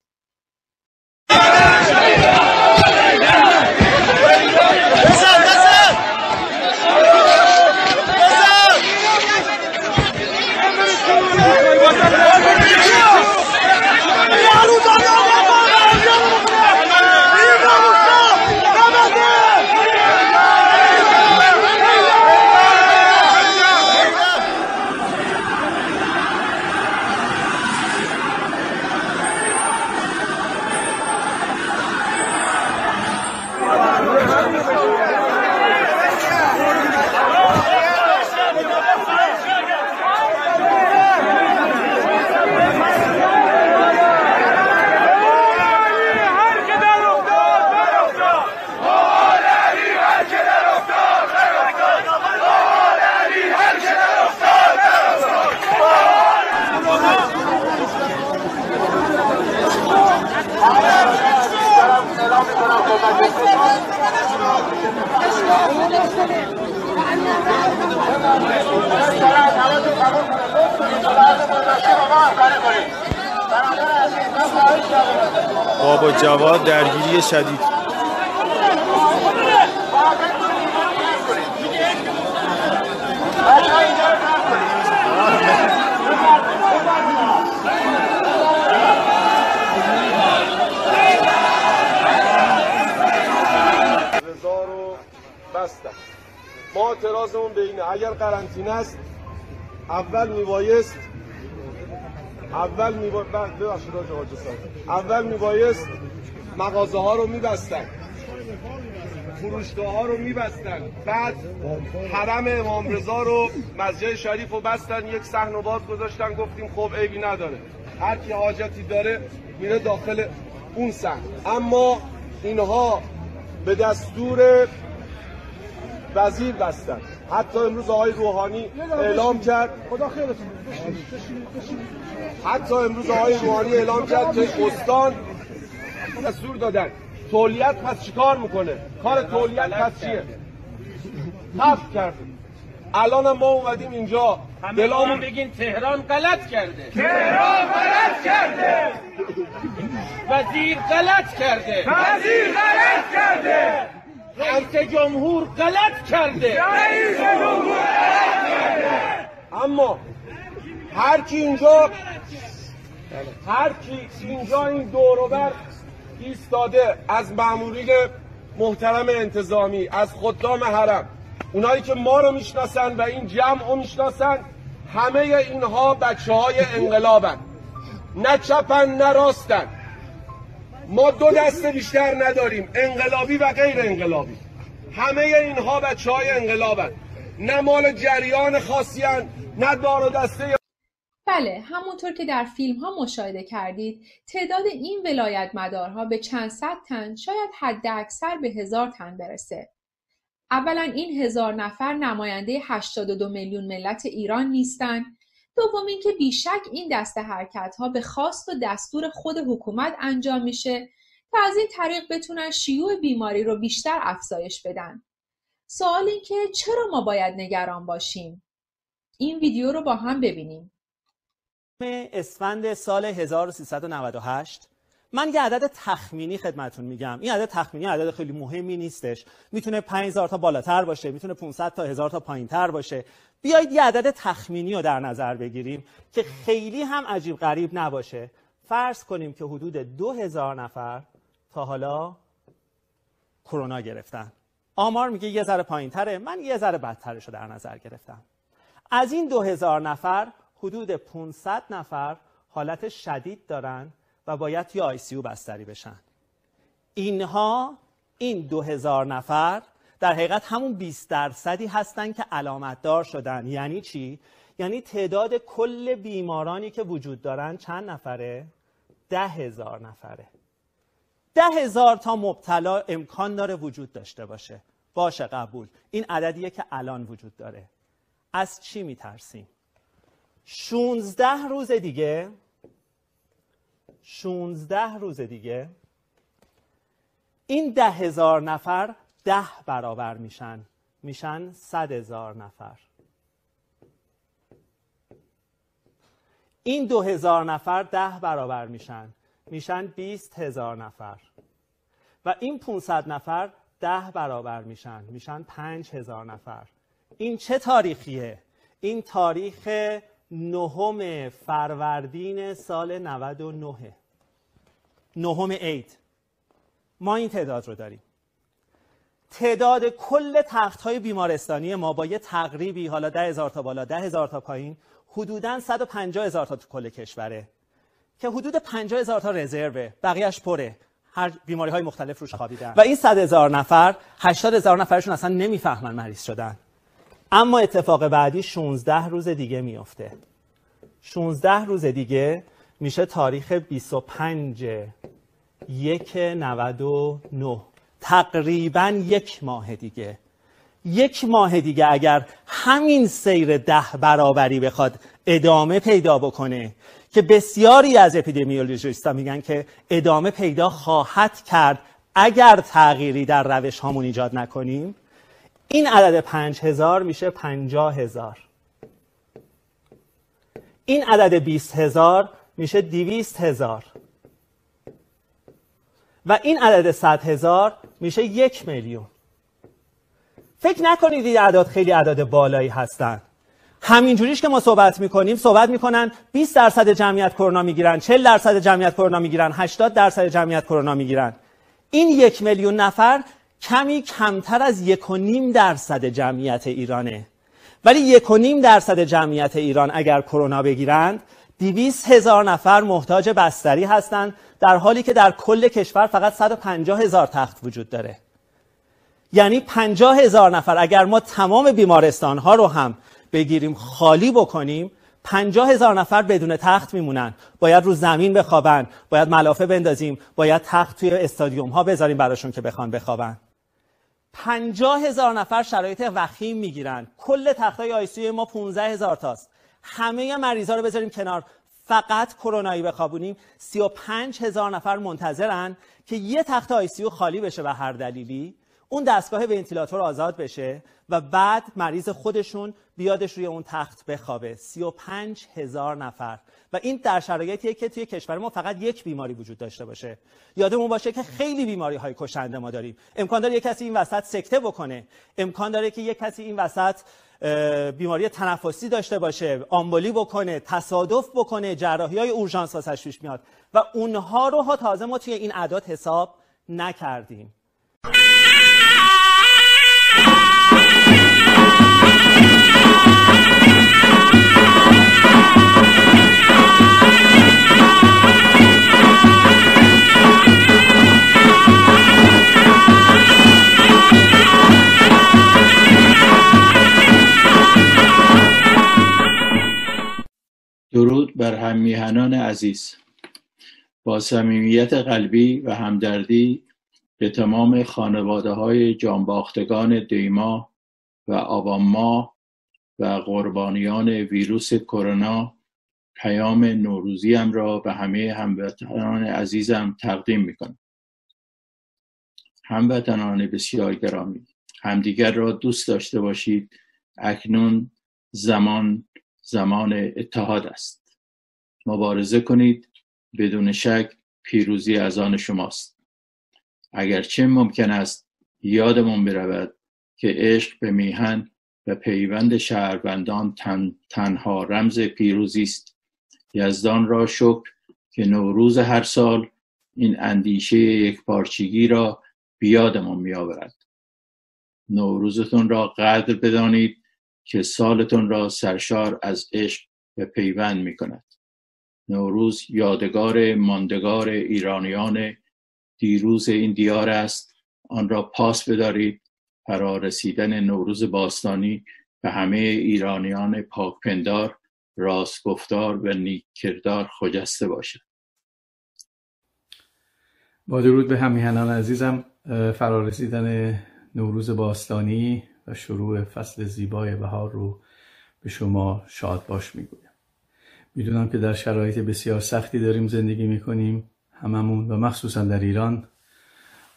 [77.28, 77.57] Chadi.
[107.18, 107.84] رو میبستن.
[109.40, 110.82] فروشگاه ها رو میبستن.
[111.06, 111.34] بعد
[112.12, 116.34] حرم امام رضا رو مسجد شریف رو بستن یک صحن و باز گذاشتن.
[116.34, 117.58] گفتیم خب عیبی نداره.
[118.00, 119.20] هر کی حاجتی داره
[119.60, 120.24] میره داخل
[120.74, 121.20] اون صحن.
[121.46, 122.02] اما
[122.42, 123.02] اینها
[123.64, 124.68] به دستور
[126.14, 127.00] وزیر بستن.
[127.30, 128.64] حتی امروز آقای روحانی
[129.00, 129.70] اعلام کرد.
[129.90, 130.46] خدا خیرتون.
[132.44, 135.14] حتی امروز آقای روحانی اعلام کرد که استان
[136.24, 136.90] دستور دادن.
[137.30, 140.22] تولیت پس چیکار می‌کنه؟ کار تولیت پس چیه؟
[141.58, 142.38] حفظ کردیم
[142.94, 144.38] الان ما اومدیم اینجا.
[144.76, 146.90] دلامون بگین تهران غلط کرده.
[146.90, 148.92] تهران غلط کرده.
[150.30, 151.84] وزیر غلط کرده.
[151.86, 153.86] وزیر غلط کرده.
[154.38, 156.62] رئیس جمهور غلط کرده.
[156.64, 159.28] رئیس جمهور غلط کرده.
[159.64, 159.98] اما
[160.94, 161.90] هر کی اینجا
[163.46, 165.50] هر کی اینجا این دوروبر
[166.20, 167.90] ایستاده از مامورین
[168.58, 171.08] محترم انتظامی از خدام حرم.
[171.52, 174.38] اونایی که ما رو می‌شناسن و این جمع رو می‌شناسن
[174.94, 177.36] همه اینها بچه های انقلابن.
[178.14, 179.66] نه چپن نه راستن.
[180.88, 184.36] ما دو دسته بیشتر نداریم انقلابی و غیر انقلابی.
[184.92, 186.90] همه اینها بچه های انقلابن.
[187.38, 189.02] نه مال جریان خاصی
[189.58, 190.57] نه دار و دسته
[191.28, 196.76] بله همونطور که در فیلم ها مشاهده کردید تعداد این ولایت مدارها به چند صد
[196.86, 199.70] تن شاید حد اکثر به هزار تن برسه.
[200.50, 205.04] اولا این هزار نفر نماینده 82 میلیون ملت ایران نیستند.
[205.56, 210.88] دوم اینکه بیشک این دست حرکت ها به خواست و دستور خود حکومت انجام میشه
[211.32, 215.02] تا از این طریق بتونن شیوع بیماری رو بیشتر افزایش بدن.
[215.66, 218.42] سوال این که چرا ما باید نگران باشیم؟
[219.18, 220.72] این ویدیو رو با هم ببینیم.
[221.80, 224.68] اسفند سال 1398
[225.12, 227.18] من یه عدد تخمینی خدمتون میگم.
[227.20, 229.24] این عدد تخمینی عدد خیلی مهمی نیستش.
[229.52, 233.04] می‌تونه 5000 تا بالاتر باشه می‌تونه 500 تا 1000 تا پایینتر باشه.
[233.42, 238.30] بیایید یه عدد تخمینی رو در نظر بگیریم که خیلی هم عجیب غریب نباشه.
[238.68, 241.02] فرض کنیم که حدود 2000 نفر
[241.52, 242.16] تا حالا
[243.44, 244.32] کرونا گرفتن.
[244.76, 248.22] آمار میگه یه ذره پایینتره من یه ذره بدترش رو در نظر گرفتم.
[248.90, 252.16] از این 2000 نفر حدود 500 نفر
[252.50, 253.92] حالت شدید دارن
[254.26, 255.98] و باید توی آی او بستری بشن.
[256.94, 257.78] اینها
[258.18, 259.62] این 2000 نفر
[260.00, 263.46] در حقیقت همون 20 درصدی هستن که علامت دار شدن.
[263.46, 264.18] یعنی چی؟
[264.58, 268.46] یعنی تعداد کل بیمارانی که وجود دارن چند نفره؟
[269.08, 270.28] ده هزار نفره.
[271.34, 274.60] ده هزار تا مبتلا امکان داره وجود داشته باشه.
[274.94, 275.68] باشه قبول.
[275.90, 277.64] این عددیه که الان وجود داره.
[278.32, 279.48] از چی میترسیم؟
[280.50, 282.30] 16 روز دیگه.
[284.02, 285.68] 16 روز دیگه.
[287.46, 290.64] این ده هزار نفر ده برابر میشن.
[291.02, 292.78] میشن صد هزار نفر.
[296.62, 299.14] این دو هزار نفر ده برابر میشن.
[299.46, 301.20] میشن 20 هزار نفر.
[302.24, 305.04] و این 500 نفر ده برابر میشن.
[305.04, 306.66] میشن 5 هزار نفر.
[307.16, 308.42] این چه تاریخیه؟
[308.80, 309.68] این تاریخ
[310.30, 313.94] نهم فروردین سال 99
[315.16, 315.98] نهم عید.
[317.00, 318.02] ما این تعداد رو داریم.
[319.30, 323.96] تعداد کل تخت های بیمارستانی ما با یه تقریبی حالا ده هزار تا بالا ده
[323.96, 324.76] هزار تا پایین
[325.08, 327.48] حدوداً 150 هزار تا تو کل کشوره
[328.18, 330.76] که حدود 50 هزار تا رزروه بقیهش پره.
[331.12, 332.74] هر بیماری های مختلف روش خوابیدن.
[332.76, 336.56] و این 100 هزار نفر 80 هزار نفرشون اصلا نمی‌فهمن مریض شدن.
[337.32, 340.12] اما اتفاق بعدی 16 روز دیگه میفته
[341.02, 342.42] 16 روز دیگه
[342.80, 344.66] میشه تاریخ 25
[345.68, 347.60] یک 99
[348.00, 350.18] تقریبا یک ماه دیگه.
[350.84, 356.74] یک ماه دیگه اگر همین سیر ده برابری بخواد ادامه پیدا بکنه
[357.12, 361.78] که بسیاری از اپیدمیولوژیستان میگن که ادامه پیدا خواهد کرد
[362.14, 364.94] اگر تغییری در روش هامون ایجاد نکنیم
[365.68, 368.38] این عدد پنج هزار میشه پنجاه هزار
[370.84, 373.84] این عدد بیست هزار میشه دیویست هزار
[376.26, 379.06] و این عدد صد هزار میشه یک میلیون.
[380.58, 383.22] فکر نکنید این اعداد خیلی اعداد بالایی هستند
[383.82, 388.94] همینجوریش که ما صحبت می‌کنیم صحبت می‌کنن 20 درصد جمعیت کرونا می‌گیرن 40 درصد جمعیت
[388.94, 391.34] کرونا می‌گیرن 80 درصد جمعیت کرونا می‌گیرن.
[391.90, 393.24] این یک میلیون نفر
[393.62, 397.26] کمی کمتر از یک و نیم درصد جمعیت ایرانه.
[397.84, 401.22] ولی یک و نیم درصد جمعیت ایران اگر کرونا بگیرند
[401.58, 407.26] دیویس هزار نفر محتاج بستری هستند در حالی که در کل کشور فقط 150 هزار
[407.26, 408.16] تخت وجود داره.
[409.32, 412.94] یعنی 50 هزار نفر اگر ما تمام بیمارستان ها رو هم
[413.32, 414.90] بگیریم خالی بکنیم
[415.24, 417.34] 50 هزار نفر بدون تخت میمونن.
[417.58, 422.60] باید رو زمین بخوابن باید ملافه بندازیم باید تخت توی استادیوم ها بذاریم براشون که
[422.60, 423.36] بخوان بخوابن.
[424.44, 427.06] پنجاه هزار نفر شرایط وخیم می‌گیرن.
[427.18, 429.50] کل تخت های ICU ما 15 هزار تاست.
[429.82, 431.44] همه مریضا رو بذاریم کنار.
[431.84, 433.36] فقط کرونایی بخوابونیم.
[433.58, 438.54] 35 هزار نفر منتظرن که یه تخت ICU خالی بشه به هر دلیلی.
[438.88, 444.56] اون دستگاه ونتیلاتور آزاد بشه و بعد مریض خودشون بیادش روی اون تخت بخوابه.
[444.56, 446.38] 35 هزار نفر.
[446.72, 450.18] و این در شرایطیه که توی کشور ما فقط یک بیماری وجود داشته باشه.
[450.56, 452.96] یادمون باشه که خیلی بیماری های کشنده ما داریم.
[453.16, 455.06] امکان داره یک کسی این وسط سکته بکنه.
[455.38, 456.96] امکان داره که یک کسی این وسط
[457.92, 463.42] بیماری تنفسی داشته باشه آمبولی بکنه تصادف بکنه جراحی های اورژانس واسش پیش میاد.
[463.74, 466.34] و اونها رو ها تازه ما توی این اعداد حساب
[466.68, 467.54] نکردیم.
[490.92, 492.96] درود بر هم میهنان عزیز.
[494.04, 496.62] با صمیمیت قلبی و همدردی
[497.18, 500.72] به تمام خانواده های جانباختگان دیما
[501.28, 502.36] و آبانما
[502.98, 505.58] و قربانیان ویروس کرونا
[506.14, 510.78] پیام نوروزیم را به همه هموطنان عزیزم تقدیم می‌کنم.
[512.64, 514.46] هموطنان بسیار گرامی
[514.82, 516.70] همدیگر را دوست داشته باشید
[517.18, 517.90] اکنون
[518.30, 519.08] زمان
[519.42, 521.18] زمان اتحاد است.
[521.86, 522.88] مبارزه کنید
[523.38, 525.97] بدون شک پیروزی از آن شماست.
[526.92, 528.28] اگرچه ممکن است
[528.62, 529.74] یادمون برود
[530.16, 531.50] که عشق به میهن
[531.86, 535.96] و پیوند شهروندان تن، تنها رمز پیروزی است
[536.54, 537.70] یزدان را شکر
[538.10, 539.50] که نوروز هر سال
[539.96, 542.22] این اندیشه یک پارچگی را
[542.58, 543.74] بیادمان میآورد
[544.88, 546.96] نوروزتون را قدر بدانید
[547.44, 549.82] که سالتون را سرشار از عشق
[550.16, 551.24] و پیوند می کند.
[552.08, 555.36] نوروز یادگار ماندگار ایرانیان
[555.98, 557.54] دیروز این دیار است.
[557.88, 559.20] آن را پاس بدارید.
[559.66, 561.84] فرا رسیدن نوروز باستانی
[562.20, 564.58] به همه ایرانیان پاکپندار
[564.96, 568.00] راستگفتار و نیک کردار خجسته باشد.
[570.66, 572.24] با درود به همیهنان عزیزم
[572.74, 573.78] فرا رسیدن
[574.14, 577.82] نوروز باستانی و شروع فصل زیبای بهار رو
[578.40, 580.10] به شما شاد باش می‌گویم.
[580.94, 584.10] می‌دونم که در شرایط بسیار سختی داریم زندگی می‌کنیم.
[584.40, 586.08] هممون و مخصوصا در ایران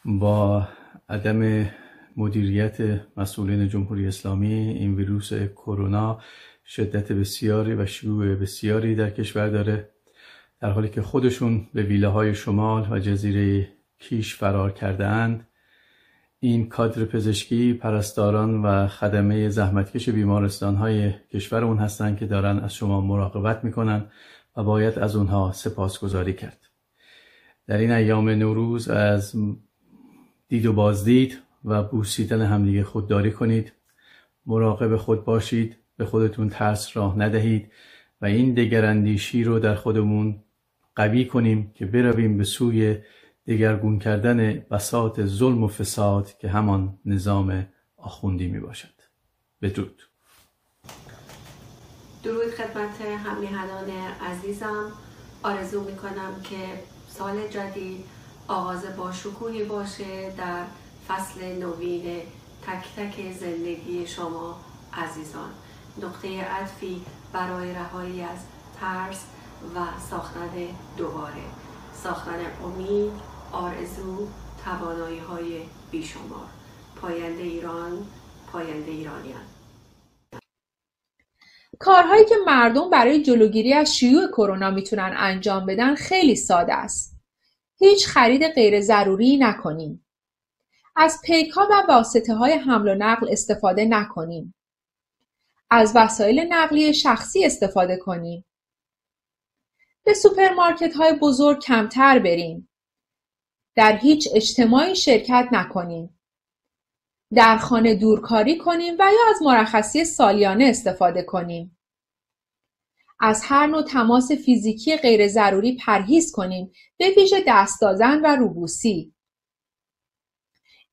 [0.06, 0.68] با
[1.10, 1.70] عدم
[2.18, 6.20] مدیریت مسئولین جمهوری اسلامی این ویروس کرونا
[6.66, 9.90] شدت بسیاری و شیوع بسیاری در کشور داره
[10.60, 13.68] در حالی که خودشون به ویله های شمال و جزیره
[14.00, 15.48] کیش فرار کرده اند
[16.40, 22.76] این کادر پزشکی پرستاران و خدمه زحمتکش بیمارستان های کشور اون هستند که دارن از
[22.76, 24.06] شما مراقبت می‌کنن
[24.58, 26.71] و باید از اونها سپاسگزاری کرد.
[27.72, 29.36] در این ایام نوروز از
[30.48, 33.74] دید و بازدید و بوسیدن همدیگه خودداری کنید.
[34.46, 35.78] مراقب خود باشید.
[35.98, 37.72] به خودتون ترس راه ندهید
[38.22, 40.44] و این دگراندیشی رو در خودمون
[40.96, 42.98] قوی کنیم که برویم به سوی
[43.48, 48.96] دگرگون کردن بساط ظلم و فساد که همان نظام آخوندی می باشد
[49.62, 50.02] بدرود.
[52.24, 53.90] درود خدمت همیهنان
[54.22, 54.92] عزیزم
[55.44, 58.06] آرزو می کنم که سال جدید
[58.48, 60.64] آغاز با شکوهی باشه در
[61.08, 62.22] فصل نوین
[62.68, 64.60] تک تک زندگی شما
[64.94, 65.50] عزیزان.
[66.02, 67.02] نقطه عطفی
[67.34, 68.40] برای رهایی از
[68.80, 69.24] ترس
[69.76, 70.52] و ساختن
[70.98, 71.44] دوباره.
[72.04, 73.12] ساختن امید
[73.52, 74.28] آرزو
[74.66, 76.48] توانایی های بیشمار.
[77.02, 78.06] پاینده ایران
[78.52, 79.51] پاینده ایرانیان.
[81.82, 87.16] کارهایی که مردم برای جلوگیری از شیوع کرونا می‌تونن انجام بدن خیلی ساده است.
[87.80, 90.06] هیچ خرید غیر ضروری نکنیم.
[90.96, 94.54] از پیک ها و واسطه های حمل و نقل استفاده نکنیم.
[95.70, 98.46] از وسایل نقلیه شخصی استفاده کنیم.
[100.04, 102.70] به سوپرمارکت های بزرگ کمتر بریم.
[103.76, 106.21] در هیچ اجتماعی شرکت نکنیم.
[107.36, 111.78] در خانه دورکاری کنیم و یا از مرخصی سالیانه استفاده کنیم.
[113.20, 119.14] از هر نوع تماس فیزیکی غیر ضروری پرهیز کنیم به ویژه دست دادن و روبوسی.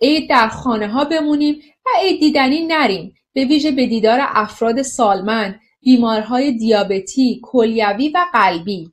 [0.01, 5.61] عید در خانه ها بمونیم و عید دیدنی نریم به ویژه به دیدار افراد سالمند،
[5.81, 8.93] بیمارهای دیابتی، کلیوی و قلبی.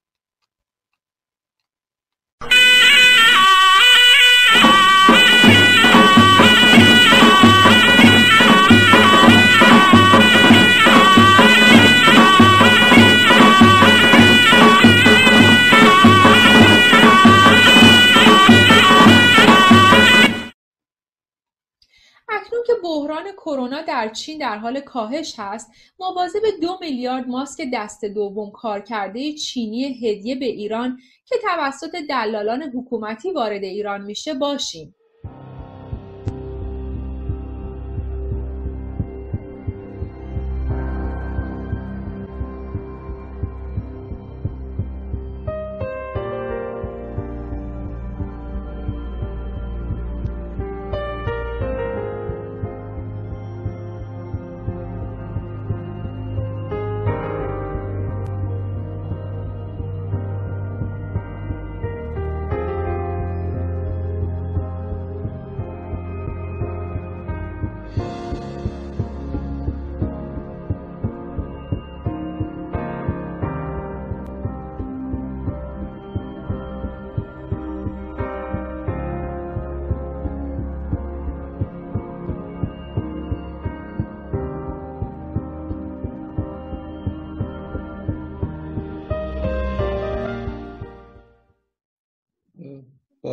[22.45, 28.05] اکنون که بحران کرونا در چین در حال کاهش هست مواظب دو میلیارد ماسک دست
[28.05, 34.95] دوم کارکرده چینی هدیه به ایران که توسط دلالان حکومتی وارد ایران میشه باشیم.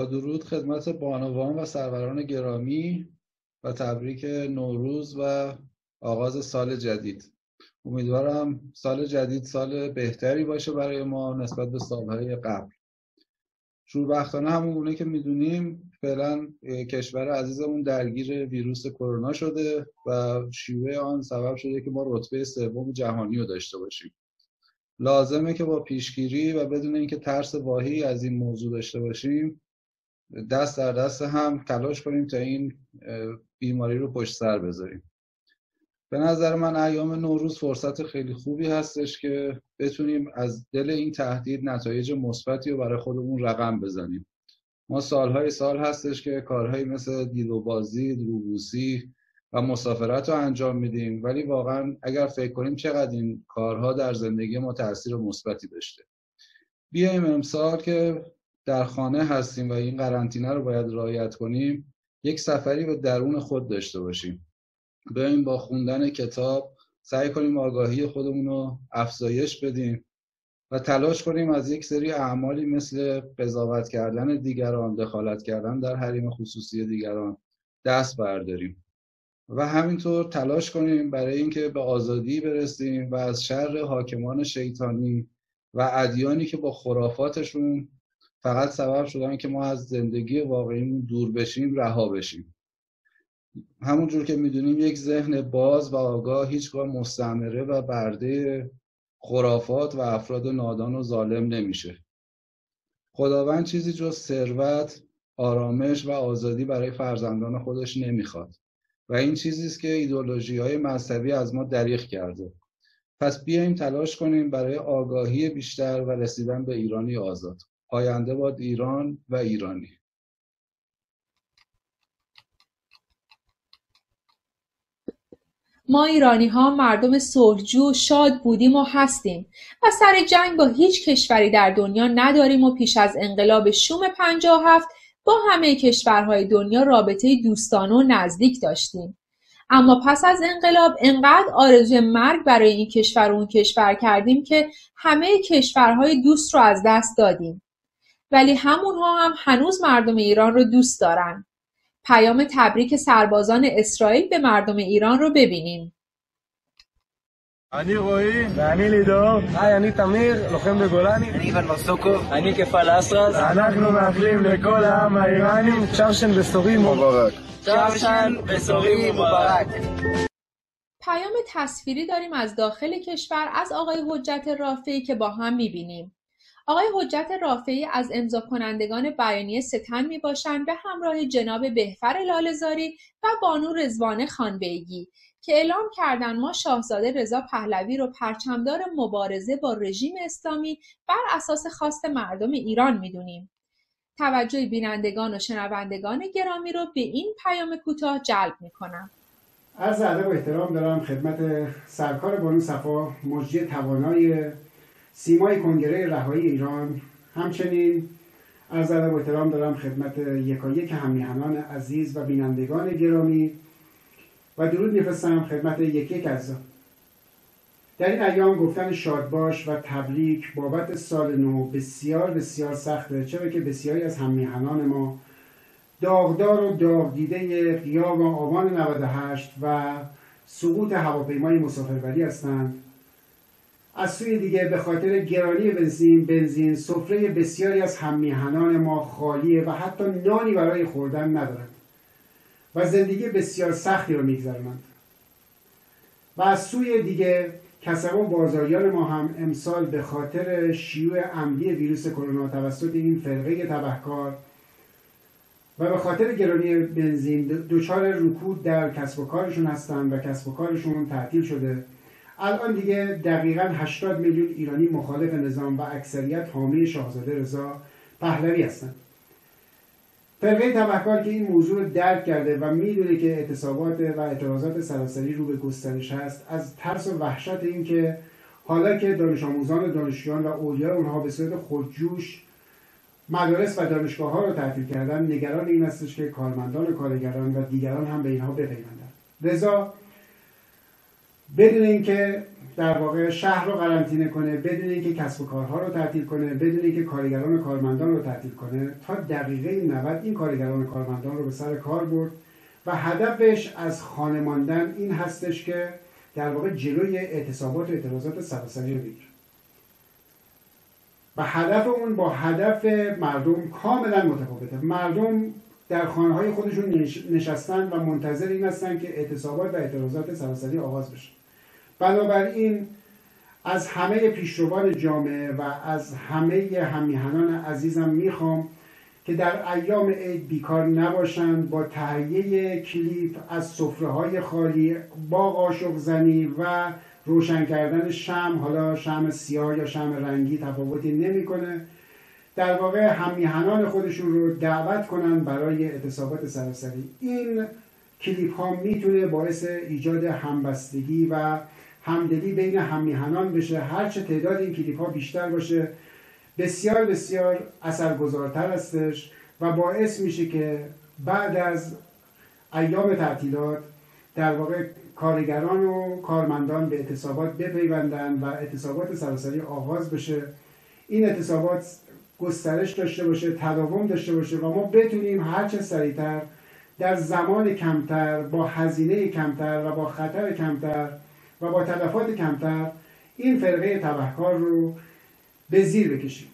[0.05, 3.09] درود خدمت بانوان و سروران گرامی
[3.65, 5.53] و تبریک نوروز و
[6.01, 7.33] آغاز سال جدید.
[7.85, 12.71] امیدوارم سال جدید سال بهتری باشه برای ما نسبت به سالهای قبل.
[13.85, 16.49] شوربختانه همون که می‌دونیم فعلا
[16.91, 22.93] کشور عزیزمون درگیر ویروس کرونا شده و شیوع آن سبب شده که ما رتبه سوم
[22.93, 24.15] جهانی رو داشته باشیم.
[24.99, 29.62] لازمه که با پیشگیری و بدون اینکه ترس واهی از این موضوع داشته باشیم
[30.51, 32.79] دست در دست هم تلاش کنیم تا این
[33.59, 35.03] بیماری رو پشت سر بذاریم.
[36.11, 41.69] به نظر من ایام نوروز فرصت خیلی خوبی هستش که بتونیم از دل این تهدید
[41.69, 44.27] نتایج مثبتی رو برای خودمون رقم بزنیم.
[44.89, 49.13] ما سالهای سال هستش که کارهایی مثل دید و بازی، روبوسی
[49.53, 54.59] و مسافرت رو انجام میدیم ولی واقعا اگر فکر کنیم چقدر این کارها در زندگی
[54.59, 56.03] ما تاثیر مثبتی داشته.
[56.93, 58.25] بیایم امسال که
[58.67, 61.95] در خانه هستیم و این قرنطینه رو باید رعایت کنیم
[62.25, 64.47] یک سفری به درون خود داشته باشیم.
[65.15, 70.05] بیایم با خوندن کتاب سعی کنیم آگاهی خودمون رو افزایش بدیم
[70.71, 76.31] و تلاش کنیم از یک سری اعمالی مثل قضاوت کردن دیگران دخالت کردن در حریم
[76.31, 77.37] خصوصی دیگران
[77.85, 78.85] دست برداریم.
[79.49, 85.29] و همینطور تلاش کنیم برای اینکه به آزادی برسیم و از شر حاکمان شیطانی
[85.75, 87.89] و ادیانی که با خرافاتشون
[88.43, 92.55] فقط سبب شدن که ما از زندگی واقعیمون دور بشیم رها بشیم.
[93.81, 98.71] همونجور که می‌دونیم یک ذهن باز و آگاه هیچگاه مستمره و برده
[99.19, 101.99] خرافات و افراد نادان و ظالم نمیشه.
[103.15, 105.03] خداوند چیزی جز ثروت
[105.37, 108.55] آرامش و آزادی برای فرزندان خودش نمی‌خواد.
[109.09, 112.53] و این چیزی است که ایدولوژی های مذهبی از ما دریغ کرده.
[113.21, 117.59] پس بیایم تلاش کنیم برای آگاهی بیشتر و رسیدن به ایرانی آزاد.
[117.93, 119.89] آینده باد ایران و ایرانی
[125.89, 129.47] ما ایرانی ها مردم صلحجو شاد بودیم و هستیم
[129.83, 134.89] و سر جنگ با هیچ کشوری در دنیا نداریم و پیش از انقلاب شوم 57
[135.25, 139.19] با همه کشورهای دنیا رابطه دوستانه و نزدیک داشتیم.
[139.71, 144.69] اما پس از انقلاب انقدر آرزوی مرگ برای این کشور و اون کشور کردیم که
[144.97, 147.63] همه کشورهای دوست رو از دست دادیم.
[148.32, 151.46] ولی همونها هم هنوز مردم ایران رو دوست دارن.
[152.06, 155.94] پیام تبریک سربازان اسرائیل به مردم ایران رو ببینیم.
[157.74, 158.48] אני רועי.
[158.56, 159.40] ואני לידור.
[159.60, 161.30] היי, אני תמיר, לוחם בגולני.
[161.32, 162.16] אני איוון מרסוקו.
[162.32, 163.36] אני כפל אסרס.
[163.36, 167.34] אנחנו מאחלים לכל העם האיראני צ'רשן בשורי מובארק.
[167.62, 169.68] צ'רשן בשורי مبارک
[171.08, 176.16] پیام تصویری داریم از داخل کشور از آقای حجت رافعی که با هم میبینیم.
[176.67, 182.99] آقای حجت رافعی از امضا کنندگان بیانیه ستم می باشند به همراه جناب بهفر لالزاری
[183.23, 185.09] و بانو رزوان خانبیگی
[185.41, 191.67] که اعلام کردند ما شاهزاده رضا پهلوی رو پرچمدار مبارزه با رژیم اسلامی بر اساس
[191.67, 193.51] خواست مردم ایران می‌دونیم.
[194.19, 199.11] توجه بینندگان و شنوندگان گرامی رو به این پیام کوتاه جلب می‌کنم.
[199.79, 204.51] عرض ادب و احترام دارم خدمت سرکار بانو صفا مجری توانای
[205.15, 207.01] سیمای کنگره رهایی ایران
[207.35, 208.09] همچنین
[208.71, 213.51] از ادب و احترام دارم خدمت یکایک همیهنان عزیز و بینندگان گرامی
[214.59, 216.53] و درود میفرستم خدمت یکی یک از
[217.99, 223.61] در این ایام گفتن شادباش و تبریک بابت سال نو بسیار بسیار سخته چرا که
[223.61, 225.19] بسیاری از همیهنان ما
[226.01, 229.95] داغدار و داغ دیده قیام آبان 98 و
[230.47, 232.75] سقوط هواپیمای مسافربری هستند.
[233.97, 239.71] از سوی دیگه به خاطر گرانی بنزین بنزین سفره بسیاری از هممیهنان ما خالیه و
[239.71, 241.69] حتی نانی برای خوردن ندارند
[242.75, 244.83] و زندگی بسیار سختی رو میگذرانند.
[246.37, 247.51] و از سوی دیگه
[247.83, 254.35] کسبان بازاریان ما هم امسال به خاطر شیوع عمدی ویروس کرونا توسط این فرقه تبهکار
[255.79, 260.53] و به خاطر گرانی بنزین دچار رکود در کسب و کارشون هستند و کسب و
[260.53, 261.85] کارشون تعطیل شده
[262.39, 267.73] الان دیگه دقیقا 80 میلیون ایرانی مخالف نظام و اکثریت حامی شاهزاده رضا
[268.21, 268.95] پهلوی هستند.
[270.41, 275.35] فرقه تبهکار که این موضوع رو درک کرده و می‌دونه که اعتصابات و اعتراضات سراسری
[275.35, 278.19] رو به گسترش هست از ترس و وحشت این که
[278.65, 282.43] حالا که دانش آموزان و دانشجویان و اولیاء اونها به صورت خودجوش
[283.29, 287.65] مدارس و دانشگاه ها رو تعطیل کردن نگران این هستش که کارمندان و کارگران و
[287.65, 289.09] دیگران هم به اینها بپیوندن
[289.43, 289.95] رضا
[291.59, 292.43] بدون اینکه
[292.77, 296.81] در واقع شهر رو قرنطینه کنه بدون اینکه کسب و کارها رو تعطیل کنه بدون
[296.81, 301.45] اینکه کارگران و کارمندان رو تعطیل کنه تا دقیقه 90 این کارگران و کارمندان رو
[301.45, 302.31] به سر کار برد
[302.87, 305.89] و هدفش از خانه ماندن این هستش که
[306.35, 309.27] در واقع جلوی اعتصابات و اعتراضات سراسری رو بگیره.
[311.37, 312.85] و هدف اون با هدف
[313.19, 314.77] مردم کاملا متفاوته.
[314.83, 315.45] مردم
[315.89, 321.11] در خانه های خودشون نشستن و منتظر این هستن که اعتصابات و اعتراضات سراسری آغاز
[321.11, 321.29] بشه.
[322.03, 322.87] بنابراین
[323.65, 328.69] از همه پیشروان جامعه و از همه همیهنان عزیزم می‌خوام
[329.25, 334.97] که در ایام عید بیکار نباشند با تهیه کلیپ از سفره های خالی
[335.31, 336.93] با قاشق زنی و
[337.27, 341.81] روشن کردن شم حالا شم سیاه یا شم رنگی تفاوتی نمی‌کنه.
[342.57, 347.05] در واقع همیهنان خودشون رو دعوت کنن برای اعتصابات سراسری.
[347.21, 347.65] این
[348.21, 351.59] کلیپ ها می‌تونه باعث ایجاد همبستگی و
[352.05, 353.79] همدلی بین همیهنان بشه.
[353.81, 355.89] هرچه تعداد این کلیپ ها بیشتر باشه
[356.59, 359.31] بسیار بسیار اثرگذارتر هستش
[359.61, 360.85] و باعث میشه که
[361.25, 361.93] بعد از
[362.75, 363.79] ایام تعطیلات
[364.35, 364.85] در واقع
[365.17, 370.43] کارگران و کارمندان به اعتصابات بپیوندن و اعتصابات سراسری آغاز بشه.
[371.09, 371.87] این اعتصابات
[372.39, 376.41] گسترش داشته باشه تداوم داشته باشه و ما بتونیم هرچه سریعتر
[376.99, 381.09] در زمان کمتر با هزینه کمتر و با خطر کمتر
[381.63, 382.91] و با تلفات کمتر
[383.37, 384.95] این فرقه تبهکار رو
[385.71, 386.49] به زیر بکشیم.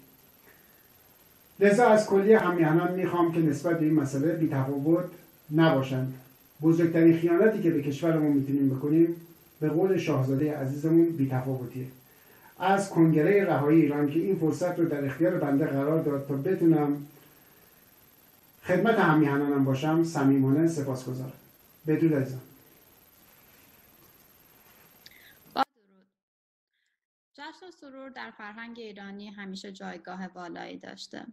[1.60, 5.04] لذا از کلیه همیهنان می‌خوام که نسبت به این مسئله بیتفاوت
[5.54, 6.14] نباشند.
[6.62, 9.16] بزرگترین خیانتی که به کشورمون می‌تونیم بکنیم
[9.60, 11.86] به قول شاهزاده عزیزمون بیتفاوتیه
[12.58, 16.96] از کنگره رهایی ایران که این فرصت رو در اختیار بنده قرار داد تا بتونم
[18.64, 21.32] خدمت همیهنانم باشم صمیمانه سپاسگزارم.
[21.86, 22.40] بدرود عزیزم
[27.62, 31.26] و سرور در فرهنگ ایرانی همیشه جایگاه والایی داشته.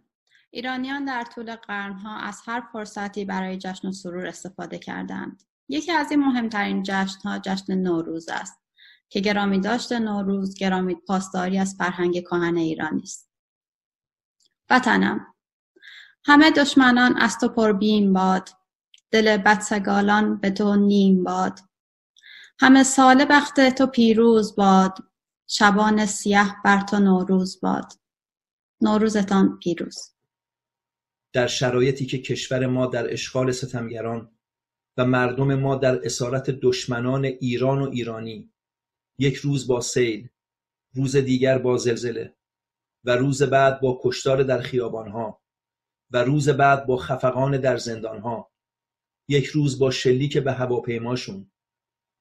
[0.50, 5.42] ایرانیان در طول قرنها از هر فرصتی برای جشن و سرور استفاده کردند.
[5.68, 8.60] یکی از این مهمترین جشنها جشن نوروز است
[9.08, 13.30] که گرامی داشته نوروز گرامی پاسداری از فرهنگ کهن ایرانی است.
[14.70, 15.26] وطنم
[16.24, 18.48] همه دشمنان از تو پر بیم باد
[19.10, 21.60] دل بدسگالان به تو نیم باد
[22.60, 24.98] همه ساله بخت تو پیروز باد
[25.48, 27.92] شبان سیه بر تو نوروز باد.
[28.80, 30.16] نوروزتان پیروز.
[31.32, 34.38] در شرایطی که کشور ما در اشغال ستمگران
[34.96, 38.52] و مردم ما در اسارت دشمنان ایران و ایرانی
[39.18, 40.28] یک روز با سیل
[40.94, 42.36] روز دیگر با زلزله
[43.04, 45.42] و روز بعد با کشتار در خیابانها
[46.10, 48.52] و روز بعد با خفقان در زندانها
[49.28, 51.50] یک روز با شلیک به هواپیماشون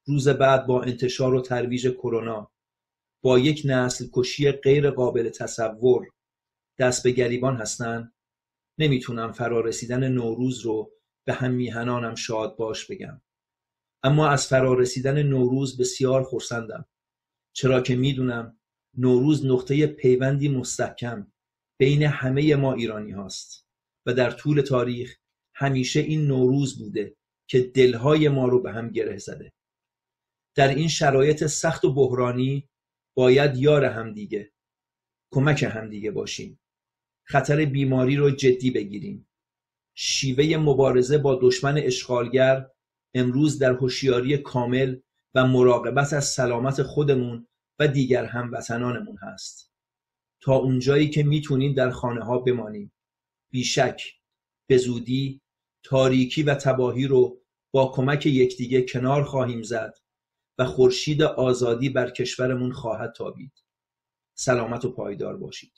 [0.08, 2.52] روز بعد با انتشار و ترویج کرونا
[3.26, 6.08] با یک نسل کشی غیر قابل تصور
[6.80, 8.12] دست به گریبان هستن؟
[8.80, 10.92] نمی‌تونم فرارسیدن نوروز رو
[11.28, 13.22] به هم میهنانم شاد باش بگم.
[14.04, 16.86] اما از فرارسیدن نوروز بسیار خورسندم.
[17.56, 18.60] چرا که می‌دونم
[18.98, 21.32] نوروز نقطه پیوندی مستحکم
[21.80, 23.68] بین همه ما ایرانی هاست
[24.06, 25.18] و در طول تاریخ
[25.56, 27.16] همیشه این نوروز بوده
[27.50, 29.54] که دلهای ما رو به هم گره زده.
[30.56, 32.70] در این شرایط سخت و بحرانی
[33.16, 34.52] باید یار همدیگه
[35.32, 36.60] کمک همدیگه باشیم.
[37.24, 39.28] خطر بیماری رو جدی بگیریم.
[39.94, 42.68] شیوه مبارزه با دشمن اشغالگر
[43.14, 45.00] امروز در هوشیاری کامل
[45.36, 47.48] و مراقبت از سلامت خودمون
[47.80, 49.72] و دیگر هموطنانمون هست.
[50.42, 52.92] تا اونجایی که می‌تونیم در خانه ها بمانیم.
[53.52, 54.02] بیشک
[54.68, 55.42] به زودی
[55.84, 57.42] تاریکی و تباهی رو
[57.72, 59.98] با کمک یکدیگه کنار خواهیم زد.
[60.60, 63.64] و خورشید آزادی بر کشورمون خواهد تابید.
[64.34, 65.74] سلامت و پایدار باشید.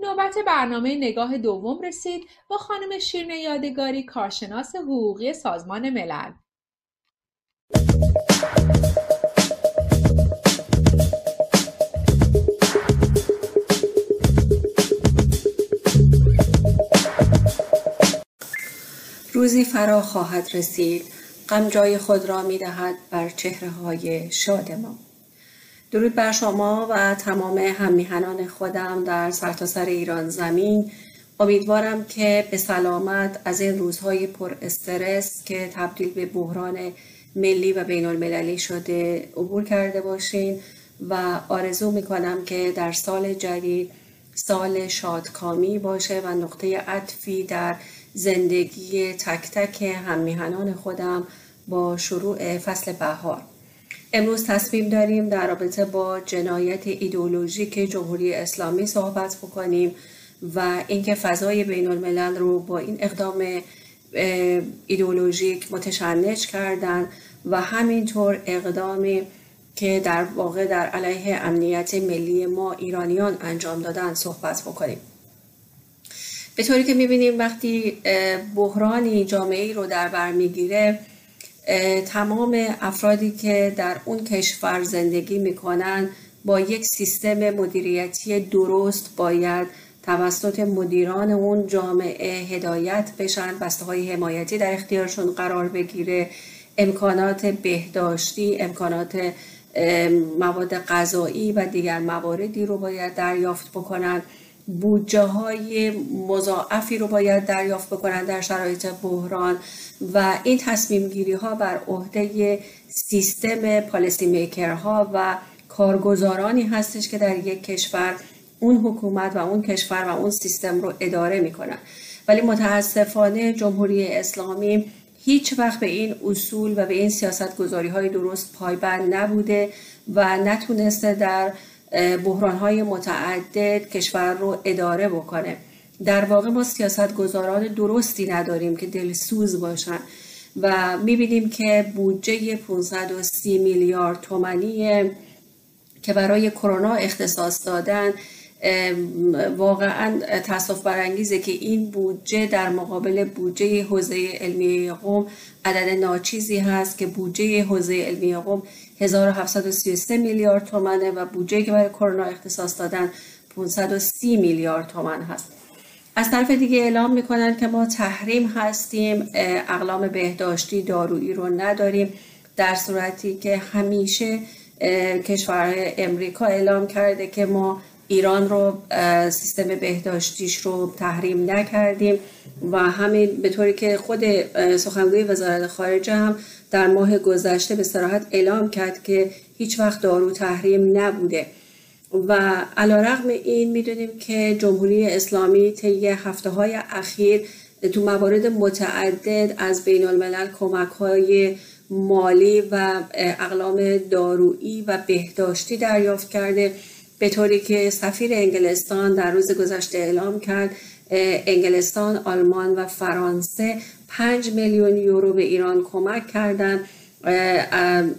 [0.00, 6.32] نوبت برنامه نگاه دوم رسید با خانم شیرین یادگاری کارشناس حقوقی سازمان ملل.
[19.38, 21.02] روزی فرا خواهد رسید
[21.48, 24.98] غم جای خود را می دهد بر چهره های شاد ما.
[25.90, 30.90] درود بر شما و تمام همیهنان خودم در سرتاسر سر ایران زمین.
[31.40, 36.92] امیدوارم که به سلامت از این روزهای پر استرس که تبدیل به بحران
[37.36, 40.60] ملی و بین المللی شده عبور کرده باشین
[41.08, 43.90] و آرزو می کنم که در سال جدید
[44.34, 47.76] سال شادکامی باشه و نقطه عطفی در
[48.18, 51.26] زندگی تک تک هممیهنان خودم
[51.68, 53.42] با شروع فصل بهار.
[54.12, 59.94] امروز تصمیم داریم در رابطه با جنایت ایدولوژیک جمهوری اسلامی صحبت بکنیم
[60.54, 63.62] و اینکه فضای بین الملل رو با این اقدام
[64.86, 67.08] ایدولوژیک متشنج کردن
[67.44, 69.26] و همینطور اقدامی
[69.76, 74.98] که در واقع در علیه امنیت ملی ما ایرانیان انجام دادن صحبت بکنیم.
[76.58, 77.98] به طوری که می‌بینیم وقتی
[78.54, 80.98] بحرانی جامعه رو در بر می‌گیره
[82.06, 86.08] تمام افرادی که در اون کشور زندگی می‌کنن
[86.44, 89.66] با یک سیستم مدیریتی درست باید
[90.02, 96.30] توسط مدیران اون جامعه هدایت بشن بسته های حمایتی در اختیارشون قرار بگیره
[96.78, 99.32] امکانات بهداشتی امکانات
[100.38, 104.22] مواد غذایی و دیگر مواردی رو باید دریافت بکنن.
[104.68, 105.90] بودجه های
[106.28, 109.56] مضاعفی رو باید دریافت بکنن در شرایط بحران
[110.14, 112.58] و این تصمیم گیری ها بر عهده
[112.88, 115.36] سیستم پالیسی میکر ها و
[115.68, 118.14] کارگزارانی هستش که در یک کشور
[118.60, 121.78] اون حکومت و اون کشور و اون سیستم رو اداره می‌کنن.
[122.28, 124.84] ولی متاسفانه جمهوری اسلامی
[125.24, 129.72] هیچ وقت به این اصول و به این سیاست گذاری های درست پایبند نبوده
[130.14, 131.52] و نتونسته در
[132.24, 135.56] بحران های متعدد کشور رو اداره بکنه.
[136.04, 139.98] در واقع ما سیاست گذاران درستی نداریم که دلسوز باشن
[140.60, 145.10] و می‌بینیم که بودجه 530 میلیارد تومنی
[146.02, 148.12] که برای کرونا اختصاص دادن
[149.56, 155.26] واقعا تصف برانگیزه که این بودجه در مقابل بودجه حوزه علمی قوم
[155.64, 158.62] عدد ناچیزی هست که بودجه حوزه علمی قوم
[159.00, 163.10] 1733 میلیارد تومنه و بودجه که برای کرونا اختصاص دادن
[163.56, 165.52] 530 میلیارد تومن هست.
[166.16, 172.12] از طرف دیگه اعلام می‌کنن که ما تحریم هستیم اقلام بهداشتی دارویی رو نداریم
[172.56, 174.38] در صورتی که همیشه
[175.24, 178.78] کشور امریکا اعلام کرده که ما ایران رو
[179.30, 182.18] سیستم بهداشتیش رو تحریم نکردیم
[182.72, 184.20] و همین به طوری که خود
[184.76, 186.38] سخنگوی وزارت خارجه هم
[186.70, 191.46] در ماه گذشته به صراحت اعلام کرد که هیچ وقت دارو تحریم نبوده.
[192.28, 197.40] و علا رقم این می‌دونیم که جمهوری اسلامی طی هفته های اخیر
[197.92, 201.56] تو موارد متعدد از بین الملل کمک های
[201.90, 206.72] مالی و اقلام دارویی و بهداشتی دریافت کرده.
[207.18, 210.70] به طوری که سفیر انگلستان در روز گذشته اعلام کرد
[211.10, 213.76] انگلستان، آلمان و فرانسه
[214.08, 216.80] 5 میلیون یورو به ایران کمک کردند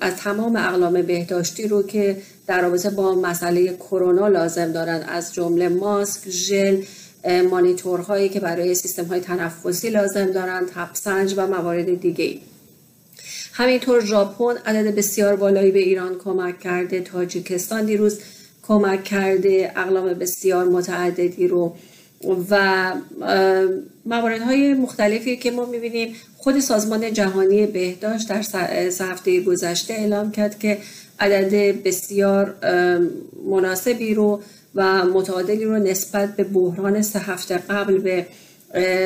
[0.01, 5.69] از تمام اقلام بهداشتی رو که در رابطه با مسئله کرونا لازم دارن از جمله
[5.69, 6.83] ماسک، ژل،
[7.49, 12.37] مانیتورهایی که برای سیستم های تنفسی لازم دارن، تپسنج و موارد دیگه
[13.53, 17.01] همینطور ژاپن عدد بسیار بالایی به ایران کمک کرده.
[17.01, 18.19] تاجیکستان دیروز
[18.69, 21.75] کمک کرده اقلام بسیار متعددی رو.
[22.49, 22.93] و
[24.05, 28.41] مواردهای مختلفی که ما می‌بینیم خود سازمان جهانی بهداشت در
[28.89, 30.77] سه هفته گذشته اعلام کرد که
[31.19, 32.55] عدد بسیار
[33.49, 34.41] مناسبی رو
[34.75, 38.25] و متعادلی رو نسبت به بحران سه هفته قبل به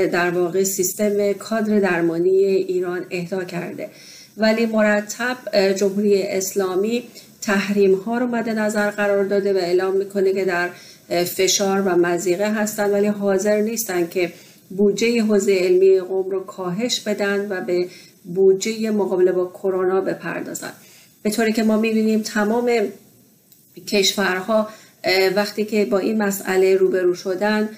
[0.07, 3.89] در واقع سیستم کادر درمانی ایران اهدا کرده.
[4.38, 5.38] ولی مرتب
[5.74, 7.03] جمهوری اسلامی
[7.43, 10.69] تحریم ها رو مد نظر قرار داده و اعلام می‌کنه که در
[11.23, 14.31] فشار و مزیقه هستن ولی حاضر نیستن که
[14.69, 17.87] بودجه حوزه علمی قوم رو کاهش بدن و به
[18.23, 20.71] بودجه مقابله با کرونا بپردازن.
[21.23, 22.71] به طوری که ما می‌بینیم تمام
[23.87, 24.67] کشورها
[25.35, 27.69] وقتی که با این مسئله روبرو شدن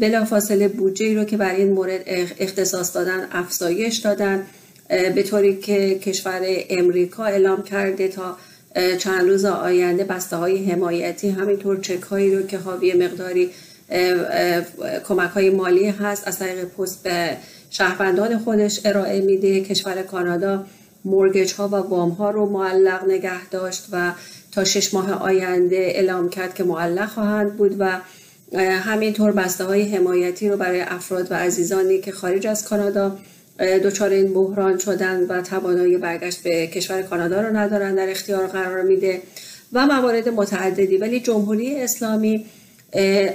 [0.00, 2.00] بلافاصله بودجه رو که برای این مورد
[2.38, 4.46] اختصاص دادن افزایش دادن.
[4.88, 8.36] به طوری که کشور امریکا اعلام کرده تا
[8.98, 13.50] چند روز آینده بسته های حمایتی همینطور چک هایی رو که حاوی مقداری
[15.04, 17.36] کمک های مالی هست از طریق پست به
[17.70, 19.60] شهروندان خودش ارائه میده.
[19.60, 20.64] کشور کانادا
[21.04, 24.12] مورگج ها و وام ها رو معلق نگه داشت و
[24.52, 28.00] تا شش ماه آینده اعلام کرد که معلق خواهند بود و
[28.58, 33.18] همینطور بسته های حمایتی رو برای افراد و عزیزانی که خارج از کانادا
[33.58, 38.82] دچار این بحران شدن و توانایی برگشت به کشور کانادا رو ندارن در اختیار قرار
[38.82, 39.22] میده
[39.72, 40.96] و موارد متعددی.
[40.96, 42.44] ولی جمهوری اسلامی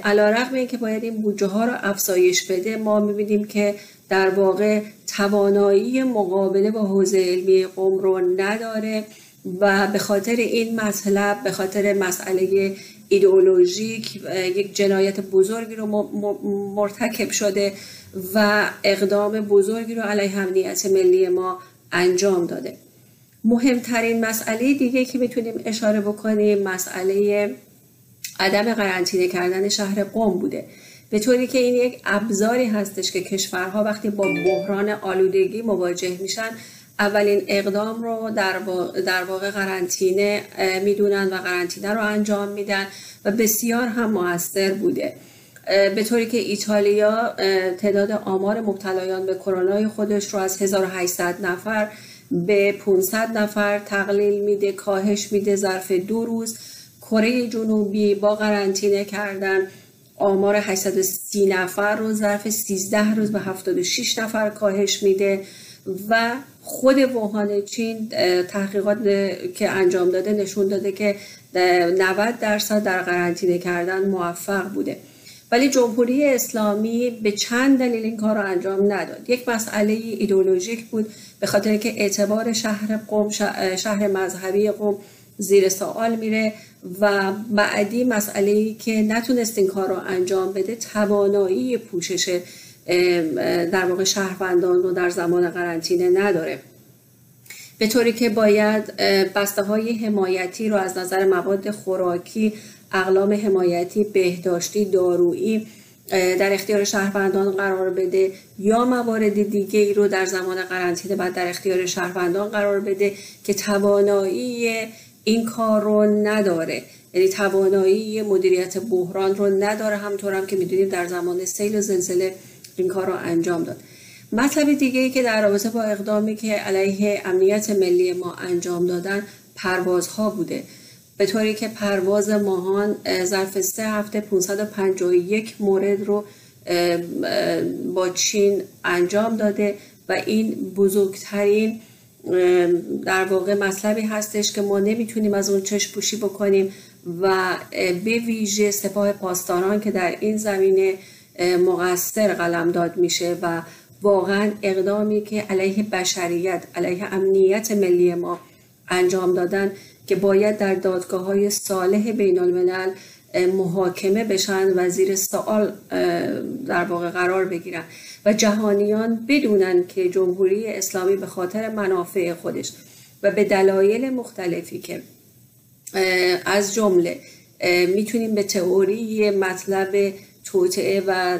[0.04, 3.74] علا رقم این که باید این بودجه ها رو افزایش بده ما می‌بینیم که
[4.08, 4.80] در واقع
[5.16, 9.04] توانایی مقابله با حوزه علمی قوم رو نداره
[9.60, 12.76] و به خاطر این مطلب به خاطر مسئله
[13.08, 14.16] ایدئولوژیک
[14.56, 15.86] یک جنایت بزرگی رو
[16.76, 17.72] مرتکب شده.
[18.34, 21.58] و اقدام بزرگی رو علیه امنیت ملی ما
[21.92, 22.76] انجام داده.
[23.44, 27.54] مهمترین مسئله دیگه که می‌تونیم اشاره بکنیم مسئله
[28.40, 30.64] عدم قرنطینه کردن شهر قم بوده.
[31.10, 36.50] به طوری که این یک ابزاری هستش که کشورها وقتی با بحران آلودگی مواجه میشن
[36.98, 38.58] اولین اقدام رو در,
[39.06, 40.42] در واقع قرنطینه
[40.84, 42.86] می‌دونن و قرنطینه رو انجام میدن
[43.24, 45.14] و بسیار هم موثر بوده.
[45.68, 47.34] به طوری که ایتالیا
[47.78, 51.88] تعداد آمار مبتلایان به کرونا خودش رو از 1800 نفر
[52.30, 56.58] به 500 نفر تقلیل میده کاهش میده ظرف دو روز.
[57.00, 59.60] کره جنوبی با قرنطینه کردن
[60.16, 65.44] آمار 830 نفر رو ظرف 13 روز به 76 نفر کاهش میده
[66.08, 68.08] و خود ووهان چین
[68.48, 68.98] تحقیقات
[69.54, 71.16] که انجام داده نشون داده که
[71.54, 74.96] 90 درصد در قرنطینه کردن موفق بوده.
[75.52, 79.30] ولی جمهوری اسلامی به چند دلیل این کار رو انجام نداد.
[79.30, 81.06] یک مسئله ایدولوژیک بود
[81.40, 83.30] به خاطر که اعتبار شهر قوم
[83.76, 84.98] شهر مذهبی قوم
[85.38, 86.52] زیر سوال میره
[87.00, 92.40] و بعدی مسئله ای که نتونست این کار رو انجام بده توانایی پوشش
[93.72, 96.58] در واقع شهروندان رو در زمان قرنطینه نداره.
[97.78, 98.96] به طوری که باید
[99.34, 102.52] بسته های حمایتی رو از نظر مواد خوراکی
[102.92, 105.66] اقلام حمایتی بهداشتی دارویی
[106.10, 111.48] در اختیار شهروندان قرار بده یا موارد دیگه ای رو در زمان قرنطینه بعد در
[111.48, 113.12] اختیار شهروندان قرار بده
[113.44, 114.70] که توانایی
[115.24, 116.82] این کار رو نداره.
[117.14, 122.34] یعنی توانایی مدیریت بحران رو نداره همطور هم که می‌دونیم در زمان سیل و زلزله
[122.76, 123.76] این کار رو انجام داد.
[124.32, 129.22] مطلب دیگه ای که در رابطه با اقدامی که علیه امنیت ملی ما انجام دادن
[129.56, 130.62] پروازها بوده.
[131.18, 136.24] به طوری که پرواز ماهان ظرف سه هفته 551 مورد رو
[137.94, 139.74] با چین انجام داده
[140.08, 141.80] و این بزرگترین
[143.04, 146.72] در واقع مطلبی هستش که ما نمی‌تونیم از اون چشم پوشی بکنیم
[147.20, 147.56] و
[148.04, 150.94] به ویژه سپاه پاسداران که در این زمینه
[151.66, 153.62] مقصر قلمداد میشه و
[154.02, 158.40] واقعا اقدامی که علیه بشریت علیه امنیت ملی ما
[158.88, 159.72] انجام دادن
[160.08, 162.90] که باید در دادگاه های صالح بین الملل
[163.52, 165.72] محاکمه بشن و زیر سوال
[166.66, 167.84] در واقع قرار بگیرن
[168.24, 172.72] و جهانیان بدونن که جمهوری اسلامی به خاطر منافع خودش
[173.22, 175.02] و به دلایل مختلفی که
[176.44, 177.20] از جمله
[177.94, 181.38] می‌تونیم به تئوری مطلب توطعه و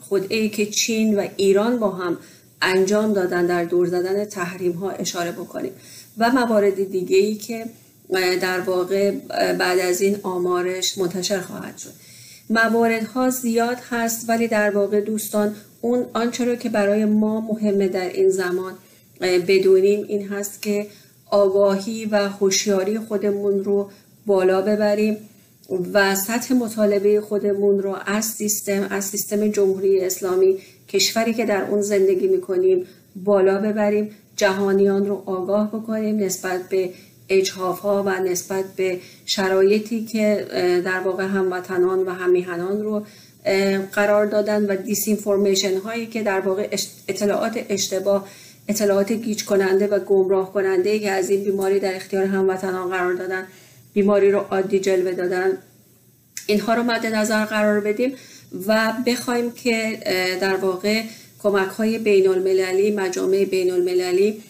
[0.00, 2.18] خودعه که چین و ایران با هم
[2.62, 5.72] انجام دادن در دور زدن تحریم ها اشاره بکنیم.
[6.20, 7.66] و موارد دیگه ای که
[8.40, 9.10] در واقع
[9.52, 11.92] بعد از این آمارش منتشر خواهد شد.
[12.50, 18.08] مواردها زیاد هست ولی در واقع دوستان اون آنچه رو که برای ما مهمه در
[18.08, 18.72] این زمان
[19.20, 20.86] بدونیم این هست که
[21.30, 23.90] آگاهی و هوشیاری خودمون رو
[24.26, 25.16] بالا ببریم
[25.92, 30.58] و سطح مطالبه خودمون رو از سیستم از سیستم جمهوری اسلامی
[30.88, 34.10] کشوری که در اون زندگی می‌کنیم بالا ببریم
[34.40, 36.90] جهانیان رو آگاه بکنیم نسبت به
[37.28, 40.46] اجهاف ها و نسبت به شرایطی که
[40.84, 43.04] در واقع هموطنان و همیهنان رو
[43.92, 46.68] قرار دادن و disinformation هایی که در واقع
[47.08, 48.28] اطلاعات اشتباه
[48.68, 53.46] اطلاعات گیج کننده و گمراه کننده که از این بیماری در اختیار هموطنان قرار دادن
[53.92, 55.58] بیماری رو عادی جلوه دادن
[56.46, 58.14] اینها رو مد نظر قرار بدیم
[58.66, 59.98] و بخوایم که
[60.40, 61.02] در واقع
[61.42, 64.42] کمک های بین المللی مجامع بین المللی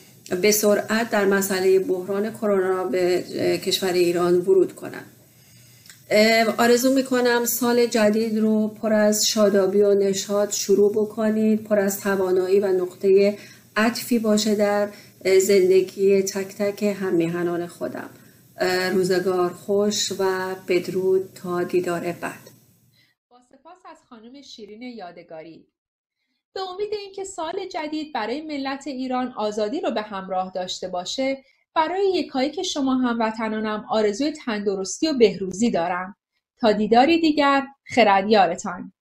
[0.43, 3.25] به سرعت در مسئله بحران کرونا به
[3.65, 5.07] کشور ایران ورود کنند.
[6.59, 12.61] آرزو می‌کنم سال جدید رو پر از شادابی و نشاط شروع بکنید پر از توانایی
[12.61, 13.39] و نقطه
[13.77, 14.89] عطفی باشه در
[15.41, 18.11] زندگی تک تک همیهنان خودم.
[18.93, 22.51] روزگار خوش و بدرود تا دیدار بعد.
[23.31, 25.67] با سپاس از خانم شیرین یادگاری.
[26.55, 31.45] به امید اینکه سال جدید برای ملت ایران آزادی رو به همراه داشته باشه
[31.75, 36.17] برای یکایی که شما هموطنانم آرزوی تندرستی و بهروزی دارم.
[36.61, 38.93] تا دیداری دیگر خردیارتان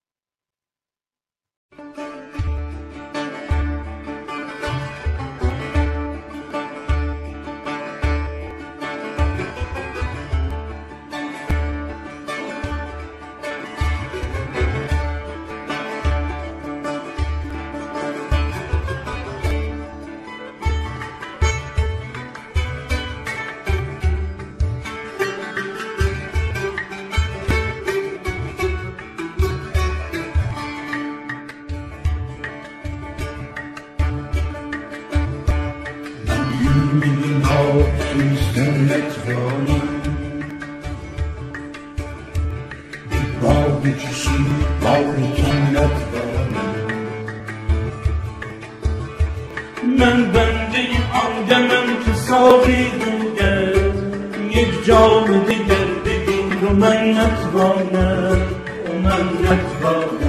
[38.90, 38.98] من
[50.32, 50.84] بنده
[51.14, 53.74] آدمم که ساقی دیگر
[54.52, 58.42] یک جام دیگر بگیر و من نتوانم
[58.88, 60.29] و من نتوانم